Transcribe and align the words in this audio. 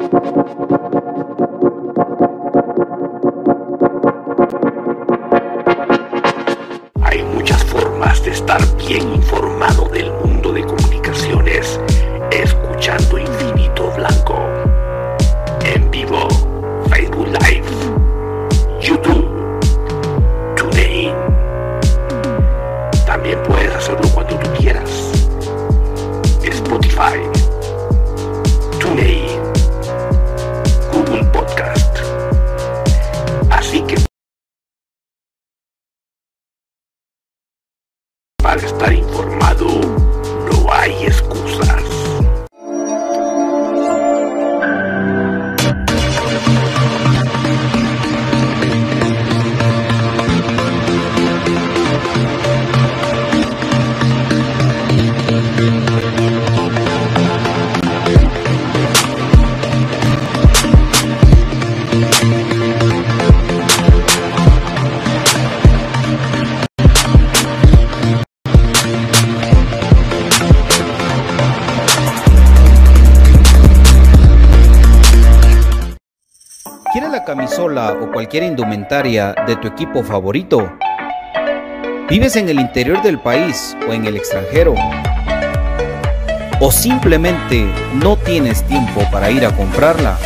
Hay 0.00 0.37
cualquier 78.18 78.42
indumentaria 78.42 79.32
de 79.46 79.54
tu 79.54 79.68
equipo 79.68 80.02
favorito? 80.02 80.76
¿Vives 82.10 82.34
en 82.34 82.48
el 82.48 82.58
interior 82.58 83.00
del 83.00 83.20
país 83.20 83.76
o 83.88 83.92
en 83.92 84.06
el 84.06 84.16
extranjero? 84.16 84.74
¿O 86.58 86.72
simplemente 86.72 87.72
no 87.94 88.16
tienes 88.16 88.64
tiempo 88.64 89.02
para 89.12 89.30
ir 89.30 89.46
a 89.46 89.54
comprarla? 89.54 90.18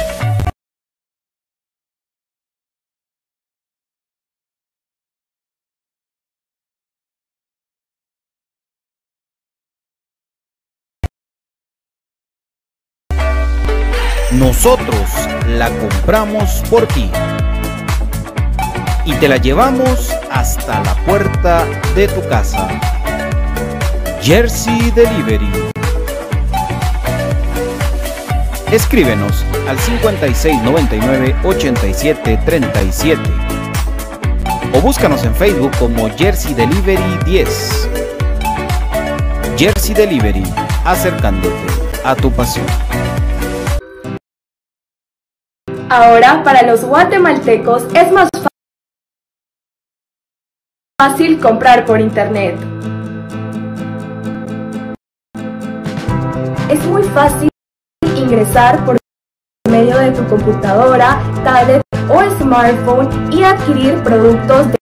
Nosotros 14.30 15.10
la 15.46 15.68
compramos 15.78 16.62
por 16.70 16.86
ti 16.86 17.10
y 19.05 19.12
te 19.14 19.28
la 19.28 19.36
llevamos 19.36 20.11
hasta 20.31 20.83
la 20.83 20.95
puerta 21.05 21.64
de 21.95 22.08
tu 22.08 22.27
casa. 22.28 22.69
Jersey 24.20 24.91
Delivery. 24.92 25.50
Escríbenos 28.70 29.44
al 29.69 29.78
5699 29.78 31.37
8737 31.44 33.21
o 34.75 34.81
búscanos 34.81 35.25
en 35.25 35.34
Facebook 35.34 35.72
como 35.78 36.09
Jersey 36.16 36.55
Delivery 36.55 37.19
10. 37.26 37.88
Jersey 39.59 39.94
Delivery, 39.94 40.44
acercándote 40.84 41.55
a 42.05 42.15
tu 42.15 42.31
pasión. 42.31 42.65
Ahora, 45.91 46.43
para 46.43 46.62
los 46.62 46.82
guatemaltecos 46.84 47.84
es 47.94 48.10
más 48.10 48.31
fácil 48.32 48.51
comprar 51.40 51.84
por 51.84 52.00
internet. 52.00 52.56
Es 56.70 56.84
muy 56.86 57.02
fácil 57.02 57.48
ingresar 58.16 58.84
por 58.84 58.98
medio 59.68 59.98
de 59.98 60.12
tu 60.12 60.24
computadora, 60.28 61.20
tablet 61.42 61.82
o 62.08 62.22
smartphone 62.38 63.08
y 63.32 63.42
adquirir 63.42 64.00
productos 64.04 64.68
de 64.70 64.81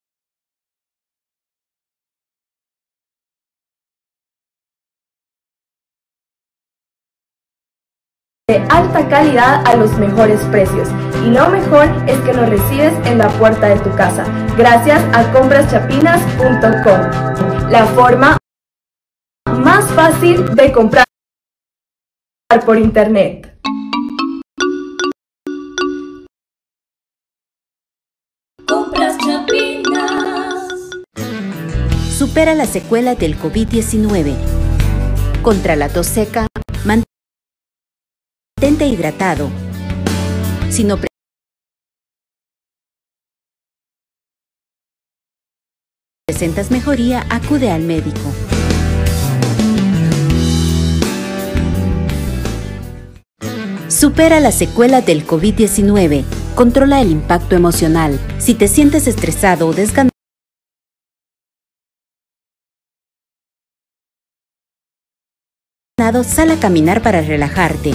de 8.50 8.58
alta 8.68 9.08
calidad 9.08 9.64
a 9.64 9.76
los 9.76 9.96
mejores 9.96 10.40
precios. 10.46 10.88
Y 11.24 11.30
lo 11.30 11.48
mejor 11.50 11.84
es 12.08 12.18
que 12.22 12.32
lo 12.32 12.46
recibes 12.46 12.92
en 13.06 13.18
la 13.18 13.28
puerta 13.38 13.68
de 13.68 13.78
tu 13.78 13.94
casa, 13.94 14.24
gracias 14.56 15.00
a 15.14 15.32
compraschapinas.com. 15.32 17.70
La 17.70 17.86
forma 17.94 18.36
más 19.52 19.84
fácil 19.92 20.52
de 20.56 20.72
comprar 20.72 21.04
por 22.66 22.76
internet. 22.76 23.56
Compras 28.66 29.16
Chapinas. 29.18 30.64
Supera 32.18 32.56
la 32.56 32.66
secuela 32.66 33.14
del 33.14 33.38
COVID-19. 33.38 34.34
Contra 35.42 35.76
la 35.76 35.88
tos 35.88 36.06
seca, 36.06 36.48
mantente 38.60 38.86
hidratado. 38.86 39.48
Si 40.68 40.84
no 40.84 40.98
presentas 46.26 46.70
mejoría, 46.70 47.24
acude 47.30 47.70
al 47.70 47.80
médico. 47.84 48.20
Supera 53.88 54.40
la 54.40 54.52
secuela 54.52 55.00
del 55.00 55.26
COVID-19. 55.26 56.24
Controla 56.54 57.00
el 57.00 57.12
impacto 57.12 57.56
emocional. 57.56 58.20
Si 58.38 58.52
te 58.52 58.68
sientes 58.68 59.06
estresado 59.06 59.68
o 59.68 59.72
desganado, 59.72 60.10
sal 66.24 66.50
a 66.50 66.56
caminar 66.60 67.02
para 67.02 67.22
relajarte. 67.22 67.94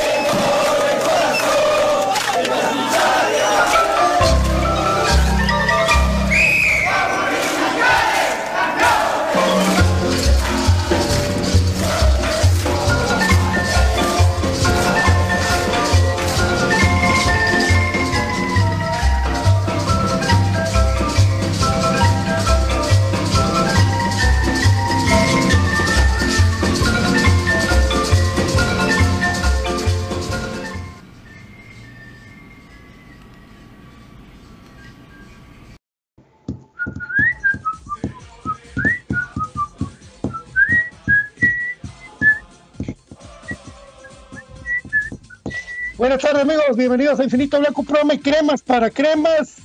Buenas 46.11 46.29
tardes 46.29 46.43
amigos, 46.43 46.75
bienvenidos 46.75 47.21
a 47.21 47.23
Infinito 47.23 47.57
Blanco 47.57 47.83
Prome, 47.83 48.19
cremas 48.19 48.61
para 48.61 48.89
cremas. 48.89 49.59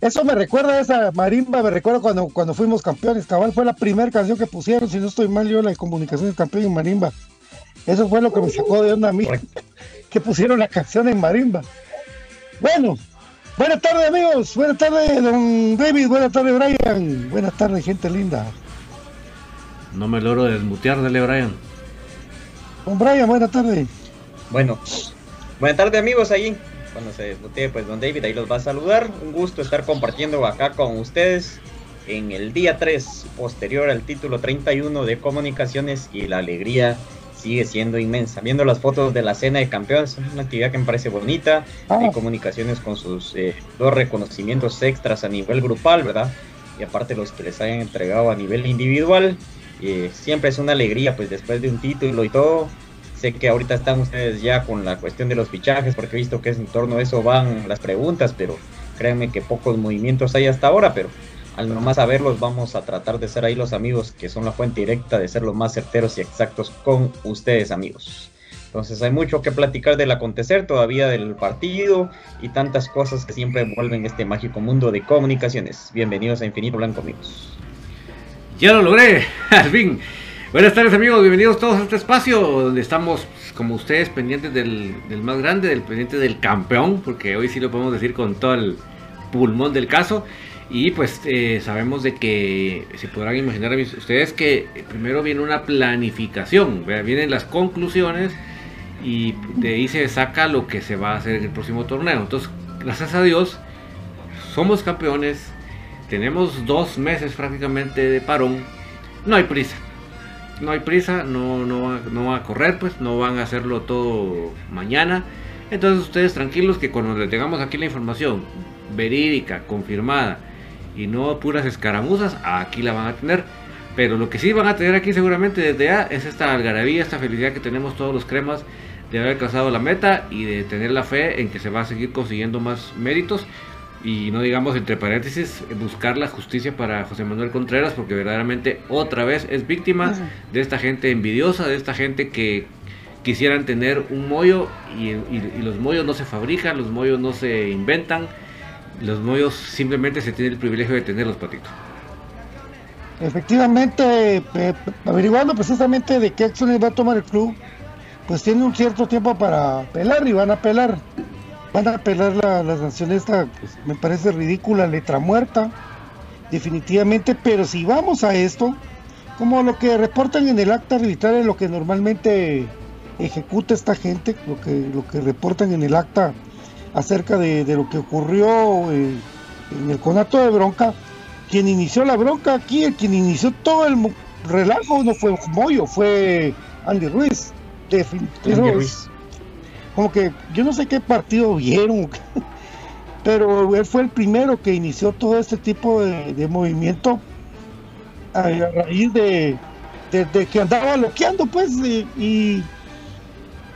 Eso 0.00 0.24
me 0.24 0.34
recuerda 0.34 0.72
a 0.72 0.80
esa 0.80 1.12
marimba, 1.12 1.62
me 1.62 1.70
recuerda 1.70 2.00
cuando, 2.00 2.26
cuando 2.26 2.54
fuimos 2.54 2.82
campeones, 2.82 3.24
cabal, 3.24 3.52
fue 3.52 3.64
la 3.64 3.72
primera 3.72 4.10
canción 4.10 4.36
que 4.36 4.48
pusieron, 4.48 4.90
si 4.90 4.98
no 4.98 5.06
estoy 5.06 5.28
mal 5.28 5.46
yo, 5.46 5.62
la 5.62 5.70
de 5.70 5.76
comunicaciones 5.76 6.34
campeón 6.34 6.64
en 6.64 6.74
marimba. 6.74 7.12
Eso 7.86 8.08
fue 8.08 8.20
lo 8.20 8.32
que 8.32 8.40
me 8.40 8.50
sacó 8.50 8.82
de 8.82 8.94
onda 8.94 9.10
a 9.10 9.12
mí, 9.12 9.28
que 10.10 10.20
pusieron 10.20 10.58
la 10.58 10.66
canción 10.66 11.08
en 11.08 11.20
marimba. 11.20 11.62
Bueno, 12.60 12.98
buenas 13.56 13.80
tardes 13.80 14.08
amigos, 14.08 14.56
buenas 14.56 14.78
tardes 14.78 15.22
don 15.22 15.76
David, 15.76 16.08
buenas 16.08 16.32
tardes 16.32 16.52
Brian, 16.52 17.30
buenas 17.30 17.56
tardes 17.56 17.84
gente 17.84 18.10
linda. 18.10 18.44
No 19.94 20.08
me 20.08 20.20
logro 20.20 20.46
desmutear, 20.46 21.00
dale 21.00 21.20
Brian. 21.20 21.54
Don 22.84 22.98
Brian, 22.98 23.28
buenas 23.28 23.52
tardes. 23.52 23.86
Bueno, 24.50 24.78
buenas 25.60 25.76
tardes 25.76 26.00
amigos 26.00 26.30
ahí. 26.30 26.56
Cuando 26.92 27.12
se 27.12 27.24
desmutee, 27.24 27.68
pues 27.68 27.86
don 27.86 28.00
David 28.00 28.24
ahí 28.24 28.32
los 28.32 28.50
va 28.50 28.56
a 28.56 28.60
saludar. 28.60 29.10
Un 29.22 29.32
gusto 29.32 29.60
estar 29.60 29.84
compartiendo 29.84 30.46
acá 30.46 30.70
con 30.70 30.98
ustedes 30.98 31.60
en 32.06 32.32
el 32.32 32.52
día 32.52 32.78
3, 32.78 33.26
posterior 33.36 33.90
al 33.90 34.02
título 34.02 34.38
31 34.38 35.04
de 35.04 35.18
comunicaciones 35.18 36.08
y 36.12 36.22
la 36.22 36.38
alegría 36.38 36.96
sigue 37.36 37.64
siendo 37.64 37.98
inmensa. 37.98 38.40
Viendo 38.40 38.64
las 38.64 38.78
fotos 38.78 39.12
de 39.12 39.22
la 39.22 39.34
cena 39.34 39.58
de 39.58 39.68
campeones, 39.68 40.16
es 40.18 40.32
una 40.32 40.42
actividad 40.42 40.70
que 40.70 40.78
me 40.78 40.84
parece 40.84 41.08
bonita. 41.08 41.64
Hay 41.88 42.10
comunicaciones 42.12 42.80
con 42.80 42.96
sus 42.96 43.34
eh, 43.36 43.54
dos 43.78 43.92
reconocimientos 43.92 44.82
extras 44.82 45.22
a 45.24 45.28
nivel 45.28 45.60
grupal, 45.60 46.02
¿verdad? 46.02 46.32
Y 46.78 46.82
aparte 46.82 47.14
los 47.14 47.32
que 47.32 47.42
les 47.42 47.60
hayan 47.60 47.80
entregado 47.80 48.30
a 48.30 48.36
nivel 48.36 48.66
individual. 48.66 49.36
Eh, 49.82 50.10
siempre 50.14 50.48
es 50.48 50.58
una 50.58 50.72
alegría, 50.72 51.16
pues 51.16 51.28
después 51.28 51.60
de 51.60 51.68
un 51.68 51.78
título 51.78 52.24
y 52.24 52.30
todo. 52.30 52.68
Sé 53.16 53.32
que 53.32 53.48
ahorita 53.48 53.74
están 53.74 54.00
ustedes 54.00 54.42
ya 54.42 54.64
con 54.64 54.84
la 54.84 54.98
cuestión 54.98 55.28
de 55.28 55.34
los 55.34 55.48
fichajes, 55.48 55.94
porque 55.94 56.16
he 56.16 56.18
visto 56.18 56.42
que 56.42 56.50
en 56.50 56.66
torno 56.66 56.98
a 56.98 57.02
eso 57.02 57.22
van 57.22 57.66
las 57.66 57.80
preguntas, 57.80 58.34
pero 58.36 58.56
créanme 58.98 59.32
que 59.32 59.40
pocos 59.40 59.78
movimientos 59.78 60.34
hay 60.34 60.46
hasta 60.46 60.66
ahora, 60.66 60.92
pero 60.92 61.08
al 61.56 61.72
nomás 61.72 61.96
saberlos 61.96 62.38
vamos 62.38 62.74
a 62.74 62.82
tratar 62.82 63.18
de 63.18 63.28
ser 63.28 63.46
ahí 63.46 63.54
los 63.54 63.72
amigos 63.72 64.12
que 64.12 64.28
son 64.28 64.44
la 64.44 64.52
fuente 64.52 64.82
directa 64.82 65.18
de 65.18 65.28
ser 65.28 65.42
los 65.42 65.54
más 65.54 65.72
certeros 65.72 66.18
y 66.18 66.20
exactos 66.20 66.70
con 66.84 67.10
ustedes 67.24 67.70
amigos. 67.70 68.30
Entonces 68.66 69.00
hay 69.00 69.10
mucho 69.10 69.40
que 69.40 69.52
platicar 69.52 69.96
del 69.96 70.10
acontecer 70.10 70.66
todavía 70.66 71.08
del 71.08 71.34
partido 71.34 72.10
y 72.42 72.50
tantas 72.50 72.90
cosas 72.90 73.24
que 73.24 73.32
siempre 73.32 73.62
envuelven 73.62 74.04
este 74.04 74.26
mágico 74.26 74.60
mundo 74.60 74.92
de 74.92 75.02
comunicaciones. 75.02 75.90
Bienvenidos 75.94 76.42
a 76.42 76.44
Infinito 76.44 76.76
Blanco 76.76 77.00
amigos. 77.00 77.56
Ya 78.58 78.74
lo 78.74 78.82
logré, 78.82 79.24
al 79.50 79.70
fin. 79.70 80.00
Buenas 80.52 80.74
tardes 80.74 80.94
amigos, 80.94 81.22
bienvenidos 81.22 81.58
todos 81.58 81.76
a 81.80 81.82
este 81.82 81.96
espacio 81.96 82.40
donde 82.40 82.80
estamos, 82.80 83.26
como 83.56 83.74
ustedes, 83.74 84.08
pendientes 84.08 84.54
del, 84.54 84.94
más 85.20 85.38
grande, 85.38 85.68
del 85.68 85.82
pendiente 85.82 86.18
del 86.18 86.38
campeón, 86.38 87.02
porque 87.04 87.36
hoy 87.36 87.48
sí 87.48 87.58
lo 87.58 87.72
podemos 87.72 87.92
decir 87.92 88.14
con 88.14 88.36
todo 88.36 88.54
el 88.54 88.76
pulmón 89.32 89.72
del 89.72 89.88
caso. 89.88 90.24
Y 90.70 90.92
pues 90.92 91.20
eh, 91.24 91.60
sabemos 91.64 92.04
de 92.04 92.14
que 92.14 92.86
se 92.94 93.08
podrán 93.08 93.36
imaginar 93.36 93.76
ustedes 93.76 94.32
que 94.32 94.68
primero 94.88 95.24
viene 95.24 95.40
una 95.40 95.64
planificación, 95.64 96.86
vienen 96.86 97.28
las 97.28 97.42
conclusiones 97.42 98.32
y 99.02 99.34
de 99.56 99.74
ahí 99.74 99.88
se 99.88 100.06
saca 100.06 100.46
lo 100.46 100.68
que 100.68 100.80
se 100.80 100.94
va 100.94 101.14
a 101.14 101.16
hacer 101.16 101.36
en 101.36 101.44
el 101.44 101.50
próximo 101.50 101.86
torneo. 101.86 102.20
Entonces, 102.20 102.48
gracias 102.78 103.14
a 103.14 103.22
Dios, 103.22 103.58
somos 104.54 104.84
campeones, 104.84 105.52
tenemos 106.08 106.66
dos 106.66 106.98
meses 106.98 107.32
prácticamente 107.32 108.08
de 108.08 108.20
parón, 108.20 108.64
no 109.26 109.34
hay 109.34 109.42
prisa. 109.42 109.76
No 110.60 110.70
hay 110.70 110.80
prisa, 110.80 111.24
no, 111.24 111.64
no, 111.64 111.98
no 112.00 112.26
va 112.26 112.36
a 112.36 112.42
correr, 112.42 112.78
pues 112.78 113.00
no 113.00 113.18
van 113.18 113.38
a 113.38 113.42
hacerlo 113.42 113.82
todo 113.82 114.52
mañana. 114.70 115.24
Entonces 115.70 116.04
ustedes 116.04 116.34
tranquilos 116.34 116.78
que 116.78 116.90
cuando 116.90 117.16
le 117.18 117.28
tengamos 117.28 117.60
aquí 117.60 117.76
la 117.76 117.86
información 117.86 118.42
verídica, 118.94 119.62
confirmada 119.66 120.38
y 120.96 121.06
no 121.06 121.38
puras 121.40 121.66
escaramuzas, 121.66 122.36
aquí 122.44 122.82
la 122.82 122.92
van 122.92 123.08
a 123.08 123.12
tener. 123.14 123.44
Pero 123.96 124.16
lo 124.18 124.28
que 124.28 124.38
sí 124.38 124.52
van 124.52 124.68
a 124.68 124.76
tener 124.76 124.94
aquí 124.94 125.12
seguramente 125.12 125.60
desde 125.60 125.84
ya 125.86 126.02
es 126.02 126.24
esta 126.24 126.52
algarabía, 126.52 127.02
esta 127.02 127.18
felicidad 127.18 127.52
que 127.52 127.60
tenemos 127.60 127.96
todos 127.96 128.14
los 128.14 128.24
cremas 128.24 128.64
de 129.10 129.18
haber 129.18 129.32
alcanzado 129.32 129.70
la 129.70 129.78
meta 129.78 130.26
y 130.30 130.44
de 130.44 130.64
tener 130.64 130.90
la 130.90 131.02
fe 131.02 131.40
en 131.40 131.48
que 131.48 131.58
se 131.58 131.70
va 131.70 131.80
a 131.80 131.84
seguir 131.84 132.12
consiguiendo 132.12 132.60
más 132.60 132.92
méritos 132.98 133.46
y 134.04 134.30
no 134.30 134.40
digamos 134.40 134.76
entre 134.76 134.96
paréntesis 134.96 135.62
buscar 135.80 136.16
la 136.16 136.28
justicia 136.28 136.76
para 136.76 137.04
José 137.04 137.24
Manuel 137.24 137.50
Contreras 137.50 137.92
porque 137.94 138.14
verdaderamente 138.14 138.80
otra 138.88 139.24
vez 139.24 139.46
es 139.50 139.66
víctima 139.66 140.12
de 140.52 140.60
esta 140.60 140.78
gente 140.78 141.10
envidiosa, 141.10 141.66
de 141.66 141.74
esta 141.76 141.94
gente 141.94 142.28
que 142.28 142.66
quisieran 143.24 143.64
tener 143.66 144.04
un 144.10 144.28
mollo 144.28 144.68
y, 144.96 145.08
y- 145.10 145.52
y 145.58 145.62
los 145.62 145.78
mollos 145.80 146.04
no 146.04 146.14
se 146.14 146.24
fabrican, 146.24 146.76
los 146.78 146.88
mollos 146.90 147.18
no 147.18 147.32
se 147.32 147.70
inventan, 147.70 148.28
los 149.02 149.18
mollos 149.20 149.54
simplemente 149.54 150.20
se 150.20 150.32
tiene 150.32 150.52
el 150.52 150.58
privilegio 150.58 150.94
de 150.94 151.00
tenerlos 151.00 151.36
patitos. 151.36 151.70
Efectivamente, 153.20 154.42
eh, 154.54 154.74
averiguando 155.06 155.54
precisamente 155.54 156.20
de 156.20 156.32
qué 156.32 156.44
acciones 156.44 156.82
va 156.82 156.88
a 156.88 156.90
tomar 156.90 157.16
el 157.16 157.22
club, 157.24 157.54
pues 158.28 158.42
tiene 158.42 158.62
un 158.62 158.74
cierto 158.74 159.06
tiempo 159.08 159.36
para 159.36 159.80
apelar 159.80 160.26
y 160.28 160.32
van 160.32 160.50
a 160.50 160.54
apelar. 160.54 160.98
Van 161.76 161.88
a 161.88 161.96
apelar 161.96 162.34
la, 162.34 162.62
la 162.62 162.78
sanción 162.78 163.12
esta, 163.12 163.44
pues, 163.60 163.76
me 163.84 163.94
parece 163.94 164.32
ridícula, 164.32 164.86
letra 164.86 165.18
muerta, 165.18 165.70
definitivamente, 166.50 167.34
pero 167.34 167.66
si 167.66 167.84
vamos 167.84 168.24
a 168.24 168.34
esto, 168.34 168.74
como 169.36 169.62
lo 169.62 169.78
que 169.78 169.98
reportan 169.98 170.48
en 170.48 170.58
el 170.58 170.72
acta 170.72 170.94
arbitraria, 170.94 171.42
lo 171.42 171.54
que 171.58 171.68
normalmente 171.68 172.66
ejecuta 173.18 173.74
esta 173.74 173.94
gente, 173.94 174.34
lo 174.46 174.58
que, 174.58 174.88
lo 174.94 175.06
que 175.06 175.20
reportan 175.20 175.70
en 175.74 175.82
el 175.82 175.94
acta 175.94 176.32
acerca 176.94 177.36
de, 177.36 177.66
de 177.66 177.76
lo 177.76 177.90
que 177.90 177.98
ocurrió 177.98 178.90
eh, 178.90 179.12
en 179.78 179.90
el 179.90 179.98
conato 179.98 180.38
de 180.38 180.48
bronca, 180.48 180.94
quien 181.50 181.68
inició 181.68 182.06
la 182.06 182.16
bronca 182.16 182.54
aquí, 182.54 182.84
el 182.84 182.94
quien 182.94 183.12
inició 183.12 183.52
todo 183.52 183.86
el 183.86 184.14
relajo 184.48 185.04
no 185.04 185.14
fue 185.14 185.38
Moyo, 185.48 185.84
fue 185.84 186.54
Andy 186.86 187.08
Ruiz. 187.08 187.52
Definitivamente. 187.90 188.62
Andy 188.62 188.70
Ruiz. 188.72 189.10
Como 189.96 190.12
que 190.12 190.30
yo 190.52 190.62
no 190.62 190.74
sé 190.74 190.86
qué 190.86 191.00
partido 191.00 191.54
vieron, 191.56 192.10
pero 193.24 193.74
él 193.74 193.86
fue 193.86 194.02
el 194.02 194.10
primero 194.10 194.60
que 194.60 194.74
inició 194.74 195.12
todo 195.12 195.38
este 195.38 195.56
tipo 195.56 196.02
de, 196.02 196.46
movimiento 196.48 197.18
a, 198.34 198.42
raíz 198.42 199.10
de, 199.14 199.58
de- 200.12 200.46
que 200.46 200.60
andaba 200.60 200.98
loqueando, 200.98 201.46
pues, 201.46 201.70
y, 202.18 202.62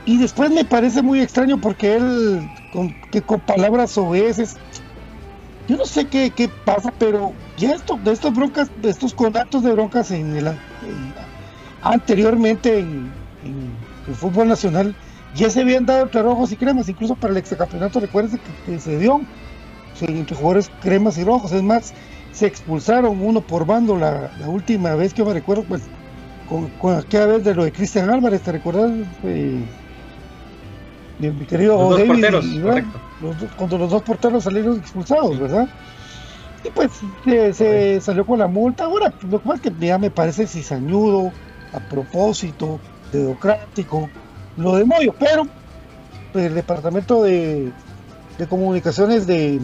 y, 0.05 0.17
después 0.19 0.51
me 0.51 0.63
parece 0.63 1.01
muy 1.01 1.21
extraño 1.21 1.57
porque 1.59 1.95
él, 1.95 2.47
con, 2.71 2.93
que 3.11 3.21
con 3.21 3.39
palabras 3.39 3.97
obeses, 3.97 4.55
yo 5.67 5.75
no 5.77 5.85
sé 5.85 6.05
qué, 6.05 6.29
qué 6.35 6.49
pasa, 6.65 6.93
pero 6.99 7.33
ya 7.57 7.71
esto, 7.71 7.97
de 8.03 8.11
estas 8.11 8.31
broncas, 8.33 8.69
de 8.75 8.91
estos 8.91 9.13
conatos 9.15 9.63
de 9.63 9.71
broncas 9.71 10.11
en 10.11 10.35
el, 10.37 10.47
en- 10.47 11.13
anteriormente 11.81 12.77
en, 12.79 13.11
en 13.43 13.73
el 14.07 14.15
fútbol 14.15 14.47
nacional, 14.47 14.95
ya 15.35 15.49
se 15.49 15.61
habían 15.61 15.85
dado 15.85 16.03
entre 16.03 16.21
rojos 16.21 16.51
y 16.51 16.57
cremas, 16.57 16.89
incluso 16.89 17.15
para 17.15 17.31
el 17.31 17.37
exacampeonato, 17.37 17.99
recuerden 17.99 18.39
que, 18.65 18.71
que 18.71 18.79
se 18.79 18.97
dio 18.97 19.21
entre 20.01 20.35
jugadores 20.35 20.71
cremas 20.81 21.17
y 21.17 21.23
rojos, 21.23 21.51
es 21.51 21.61
más, 21.61 21.93
se 22.31 22.47
expulsaron 22.47 23.21
uno 23.21 23.41
por 23.41 23.65
bando 23.65 23.97
la, 23.97 24.31
la 24.39 24.49
última 24.49 24.95
vez 24.95 25.13
que 25.13 25.19
yo 25.19 25.25
me 25.25 25.33
recuerdo, 25.33 25.63
pues, 25.63 25.83
con, 26.49 26.69
con 26.79 26.97
aquella 26.97 27.27
vez 27.27 27.43
de 27.43 27.53
lo 27.53 27.63
de 27.63 27.71
Cristian 27.71 28.09
Álvarez, 28.09 28.41
¿te 28.41 28.51
recuerdas? 28.51 28.91
Eh, 29.23 29.63
de 31.19 31.31
mi 31.31 31.45
querido 31.45 31.77
Los 31.77 31.99
dos 31.99 32.07
porteros, 32.07 32.45
y 32.45 32.61
cuando 33.55 33.77
los 33.77 33.91
dos 33.91 34.01
porteros 34.01 34.43
salieron 34.43 34.79
expulsados, 34.79 35.39
¿verdad? 35.39 35.69
Y 36.63 36.69
pues 36.71 36.91
se, 37.23 37.53
se 37.53 38.01
salió 38.01 38.25
con 38.25 38.39
la 38.39 38.47
multa. 38.47 38.85
Ahora, 38.85 39.13
lo 39.29 39.41
es 39.53 39.61
que 39.61 39.71
ya 39.79 39.97
me 39.97 40.09
parece 40.09 40.47
cizañudo, 40.47 41.31
a 41.73 41.79
propósito, 41.79 42.79
dedocrático, 43.11 44.09
lo 44.61 44.75
de 44.75 44.85
Moyo, 44.85 45.13
pero 45.19 45.47
pues, 46.31 46.45
el 46.45 46.55
departamento 46.55 47.23
de, 47.23 47.71
comunicaciones 48.49 49.27
de, 49.27 49.59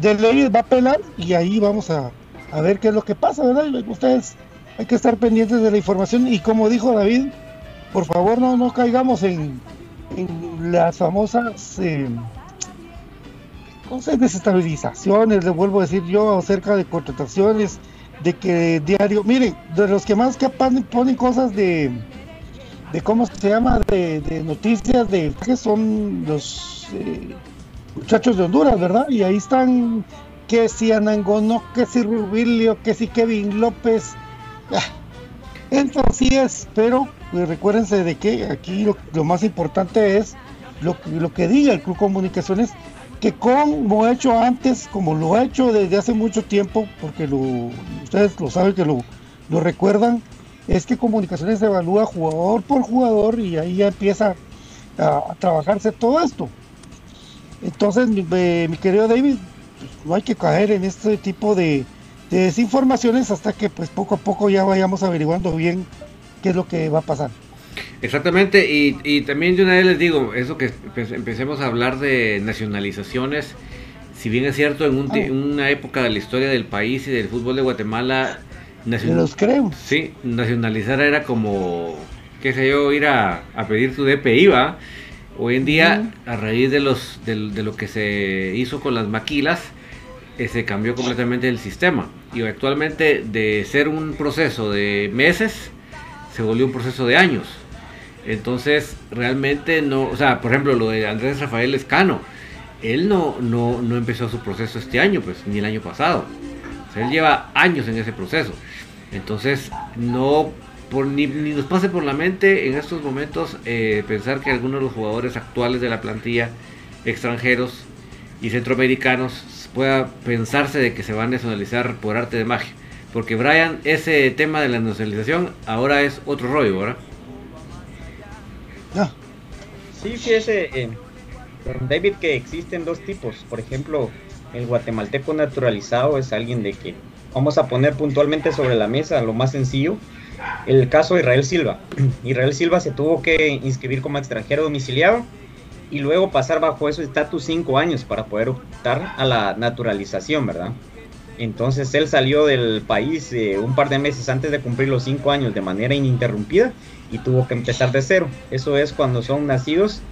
de 0.00 0.14
leyes 0.14 0.52
va 0.54 0.60
a 0.60 0.62
apelar 0.62 1.00
y 1.16 1.32
ahí 1.32 1.58
vamos 1.58 1.90
a, 1.90 2.10
a 2.52 2.60
ver 2.60 2.78
qué 2.78 2.88
es 2.88 2.94
lo 2.94 3.02
que 3.02 3.14
pasa, 3.14 3.44
¿verdad? 3.44 3.66
Ustedes 3.88 4.36
hay 4.78 4.86
que 4.86 4.94
estar 4.94 5.16
pendientes 5.16 5.60
de 5.60 5.70
la 5.70 5.76
información 5.76 6.28
y 6.28 6.38
como 6.38 6.68
dijo 6.68 6.92
David, 6.92 7.28
por 7.92 8.04
favor 8.04 8.38
no, 8.38 8.56
no 8.56 8.72
caigamos 8.72 9.22
en, 9.22 9.60
en 10.16 10.72
las 10.72 10.98
famosas 10.98 11.78
eh, 11.78 12.08
cosas 13.88 14.18
desestabilizaciones, 14.18 15.44
le 15.44 15.50
vuelvo 15.50 15.80
a 15.80 15.82
decir 15.82 16.04
yo, 16.04 16.38
acerca 16.38 16.76
de 16.76 16.84
contrataciones, 16.84 17.78
de 18.22 18.34
que 18.34 18.80
diario, 18.80 19.24
miren, 19.24 19.56
de 19.74 19.88
los 19.88 20.06
que 20.06 20.14
más 20.14 20.36
que 20.36 20.48
ponen 20.48 21.16
cosas 21.16 21.54
de, 21.54 21.90
de 22.92 23.00
cómo 23.00 23.26
se 23.26 23.48
llama, 23.48 23.80
de, 23.88 24.42
noticias 24.44 25.10
de 25.10 25.32
que 25.44 25.56
son 25.56 26.24
los 26.26 26.86
eh, 26.92 27.34
muchachos 27.96 28.36
de 28.36 28.44
Honduras, 28.44 28.78
¿verdad? 28.78 29.08
Y 29.08 29.22
ahí 29.22 29.36
están 29.36 30.04
que 30.46 30.68
si 30.68 30.92
Anangonó, 30.92 31.62
que 31.74 31.86
si 31.86 32.02
Rubilio, 32.02 32.80
que 32.82 32.94
si 32.94 33.08
Kevin 33.08 33.60
López. 33.60 34.12
Ah, 34.70 34.80
Eso 35.70 36.02
sí 36.12 36.28
es, 36.36 36.68
pero 36.74 37.08
pues, 37.30 37.48
recuérdense 37.48 38.04
de 38.04 38.16
que 38.16 38.44
aquí 38.44 38.84
lo, 38.84 39.24
más 39.24 39.42
importante 39.42 40.18
es 40.18 40.36
lo, 40.82 40.96
lo 41.06 41.32
que 41.32 41.48
diga 41.48 41.72
el 41.72 41.80
Club 41.80 41.96
Comunicaciones, 41.96 42.70
que 43.20 43.32
como 43.32 44.06
he 44.06 44.12
hecho 44.12 44.38
antes, 44.38 44.88
como 44.92 45.14
lo 45.14 45.34
ha 45.34 45.44
hecho 45.44 45.72
desde 45.72 45.96
hace 45.96 46.12
mucho 46.12 46.42
tiempo, 46.44 46.86
porque 47.00 47.26
lo, 47.26 47.38
ustedes 48.02 48.38
lo 48.38 48.50
saben 48.50 48.74
que 48.74 48.84
lo, 48.84 48.98
lo 49.48 49.60
recuerdan, 49.60 50.22
es 50.68 50.86
que 50.86 50.96
Comunicaciones 50.96 51.58
se 51.58 51.66
evalúa 51.66 52.06
jugador 52.06 52.62
por 52.62 52.82
jugador 52.82 53.38
y 53.40 53.58
ahí 53.58 53.76
ya 53.76 53.88
empieza 53.88 54.34
a, 54.98 55.22
a 55.30 55.34
trabajarse 55.38 55.92
todo 55.92 56.22
esto. 56.22 56.48
Entonces, 57.62 58.08
mi, 58.08 58.26
eh, 58.32 58.66
mi 58.70 58.76
querido 58.76 59.08
David, 59.08 59.36
pues, 59.78 59.90
no 60.04 60.14
hay 60.14 60.22
que 60.22 60.34
caer 60.34 60.70
en 60.70 60.84
este 60.84 61.16
tipo 61.16 61.54
de, 61.54 61.84
de 62.30 62.38
desinformaciones 62.38 63.30
hasta 63.30 63.52
que 63.52 63.70
pues 63.70 63.88
poco 63.88 64.16
a 64.16 64.18
poco 64.18 64.50
ya 64.50 64.64
vayamos 64.64 65.02
averiguando 65.02 65.54
bien 65.54 65.86
qué 66.42 66.50
es 66.50 66.56
lo 66.56 66.66
que 66.66 66.88
va 66.88 67.00
a 67.00 67.02
pasar. 67.02 67.30
Exactamente, 68.02 68.70
y, 68.70 68.98
y 69.04 69.22
también 69.22 69.54
de 69.56 69.62
una 69.62 69.74
vez 69.74 69.86
les 69.86 69.98
digo, 69.98 70.34
eso 70.34 70.58
que 70.58 70.70
empe- 70.70 71.14
empecemos 71.14 71.60
a 71.60 71.66
hablar 71.66 72.00
de 72.00 72.40
nacionalizaciones, 72.42 73.54
si 74.18 74.28
bien 74.28 74.44
es 74.44 74.56
cierto, 74.56 74.84
en 74.84 74.96
un 74.96 75.08
ti- 75.08 75.30
una 75.30 75.70
época 75.70 76.02
de 76.02 76.10
la 76.10 76.18
historia 76.18 76.48
del 76.48 76.64
país 76.64 77.06
y 77.06 77.12
del 77.12 77.28
fútbol 77.28 77.56
de 77.56 77.62
Guatemala, 77.62 78.40
Creos. 79.36 79.74
Sí, 79.76 80.12
nacionalizar 80.22 81.00
era 81.00 81.22
como, 81.24 81.96
qué 82.42 82.52
sé 82.52 82.68
yo, 82.68 82.92
ir 82.92 83.06
a, 83.06 83.42
a 83.54 83.66
pedir 83.66 83.94
tu 83.94 84.04
DPI, 84.04 84.46
¿va? 84.48 84.78
Hoy 85.38 85.56
en 85.56 85.64
día, 85.64 86.12
a 86.26 86.36
raíz 86.36 86.70
de, 86.70 86.80
los, 86.80 87.20
de, 87.24 87.36
lo 87.36 87.74
que 87.74 87.88
se 87.88 88.52
hizo 88.54 88.80
con 88.80 88.94
las 88.94 89.08
maquilas, 89.08 89.60
eh, 90.38 90.48
se 90.48 90.64
cambió 90.64 90.94
completamente 90.94 91.48
el 91.48 91.58
sistema. 91.58 92.08
Y 92.34 92.42
actualmente, 92.42 93.24
de 93.24 93.64
ser 93.68 93.88
un 93.88 94.14
proceso 94.14 94.70
de 94.70 95.10
meses, 95.12 95.70
se 96.34 96.42
volvió 96.42 96.66
un 96.66 96.72
proceso 96.72 97.06
de 97.06 97.16
años. 97.16 97.46
Entonces, 98.26 98.96
realmente 99.10 99.80
no, 99.80 100.04
o 100.04 100.16
sea, 100.16 100.40
por 100.40 100.52
ejemplo, 100.52 100.74
lo 100.74 100.90
de 100.90 101.06
Andrés 101.06 101.40
Rafael 101.40 101.74
Escano, 101.74 102.20
él 102.82 103.08
no, 103.08 103.36
no, 103.40 103.80
no 103.80 103.96
empezó 103.96 104.28
su 104.28 104.40
proceso 104.40 104.78
este 104.78 105.00
año, 105.00 105.22
pues, 105.22 105.46
ni 105.46 105.58
el 105.58 105.64
año 105.64 105.80
pasado. 105.80 106.26
O 106.92 106.94
sea, 106.94 107.06
él 107.06 107.10
lleva 107.10 107.50
años 107.54 107.88
en 107.88 107.96
ese 107.96 108.12
proceso. 108.12 108.52
Entonces, 109.12 109.70
no 109.96 110.52
por, 110.90 111.06
ni, 111.06 111.26
ni 111.26 111.52
nos 111.52 111.64
pase 111.64 111.88
por 111.88 112.04
la 112.04 112.12
mente 112.12 112.68
en 112.68 112.74
estos 112.74 113.02
momentos 113.02 113.56
eh, 113.64 114.04
pensar 114.06 114.40
que 114.40 114.50
algunos 114.50 114.80
de 114.80 114.84
los 114.84 114.92
jugadores 114.92 115.38
actuales 115.38 115.80
de 115.80 115.88
la 115.88 116.02
plantilla, 116.02 116.50
extranjeros 117.06 117.84
y 118.42 118.50
centroamericanos, 118.50 119.68
pueda 119.74 120.08
pensarse 120.26 120.78
de 120.78 120.92
que 120.92 121.02
se 121.02 121.14
van 121.14 121.28
a 121.28 121.30
nacionalizar 121.32 121.96
por 121.96 122.18
arte 122.18 122.36
de 122.36 122.44
magia. 122.44 122.72
Porque 123.14 123.36
Brian, 123.36 123.80
ese 123.84 124.30
tema 124.32 124.60
de 124.60 124.68
la 124.68 124.80
nacionalización 124.80 125.54
ahora 125.64 126.02
es 126.02 126.20
otro 126.26 126.52
rollo, 126.52 126.78
¿verdad? 126.78 126.96
Sí, 130.02 130.10
fíjese, 130.10 130.68
eh, 130.74 130.90
David, 131.88 132.14
que 132.20 132.34
existen 132.34 132.84
dos 132.84 132.98
tipos. 133.00 133.46
Por 133.48 133.60
ejemplo, 133.60 134.10
el 134.54 134.66
guatemalteco 134.66 135.34
naturalizado 135.34 136.18
es 136.18 136.32
alguien 136.32 136.62
de 136.62 136.72
que 136.72 136.94
vamos 137.34 137.58
a 137.58 137.68
poner 137.68 137.94
puntualmente 137.94 138.52
sobre 138.52 138.74
la 138.74 138.88
mesa 138.88 139.22
lo 139.22 139.32
más 139.32 139.52
sencillo. 139.52 139.96
El 140.66 140.88
caso 140.88 141.14
de 141.14 141.20
Israel 141.20 141.44
Silva. 141.44 141.78
Israel 142.24 142.54
Silva 142.54 142.80
se 142.80 142.90
tuvo 142.90 143.22
que 143.22 143.60
inscribir 143.62 144.02
como 144.02 144.18
extranjero 144.18 144.64
domiciliado 144.64 145.24
y 145.90 145.98
luego 145.98 146.30
pasar 146.30 146.60
bajo 146.60 146.88
ese 146.88 147.02
estatus 147.02 147.44
cinco 147.44 147.78
años 147.78 148.04
para 148.04 148.26
poder 148.26 148.50
optar 148.50 149.12
a 149.16 149.24
la 149.24 149.54
naturalización, 149.54 150.46
¿verdad? 150.46 150.72
Entonces 151.38 151.92
él 151.94 152.08
salió 152.08 152.46
del 152.46 152.82
país 152.86 153.32
eh, 153.32 153.58
un 153.58 153.74
par 153.74 153.88
de 153.88 153.98
meses 153.98 154.28
antes 154.28 154.50
de 154.50 154.60
cumplir 154.60 154.88
los 154.88 155.04
cinco 155.04 155.30
años 155.30 155.54
de 155.54 155.60
manera 155.60 155.94
ininterrumpida 155.94 156.72
y 157.10 157.18
tuvo 157.18 157.46
que 157.48 157.54
empezar 157.54 157.92
de 157.92 158.02
cero. 158.02 158.28
Eso 158.50 158.76
es 158.76 158.92
cuando 158.92 159.22
son 159.22 159.46
nacidos 159.46 160.02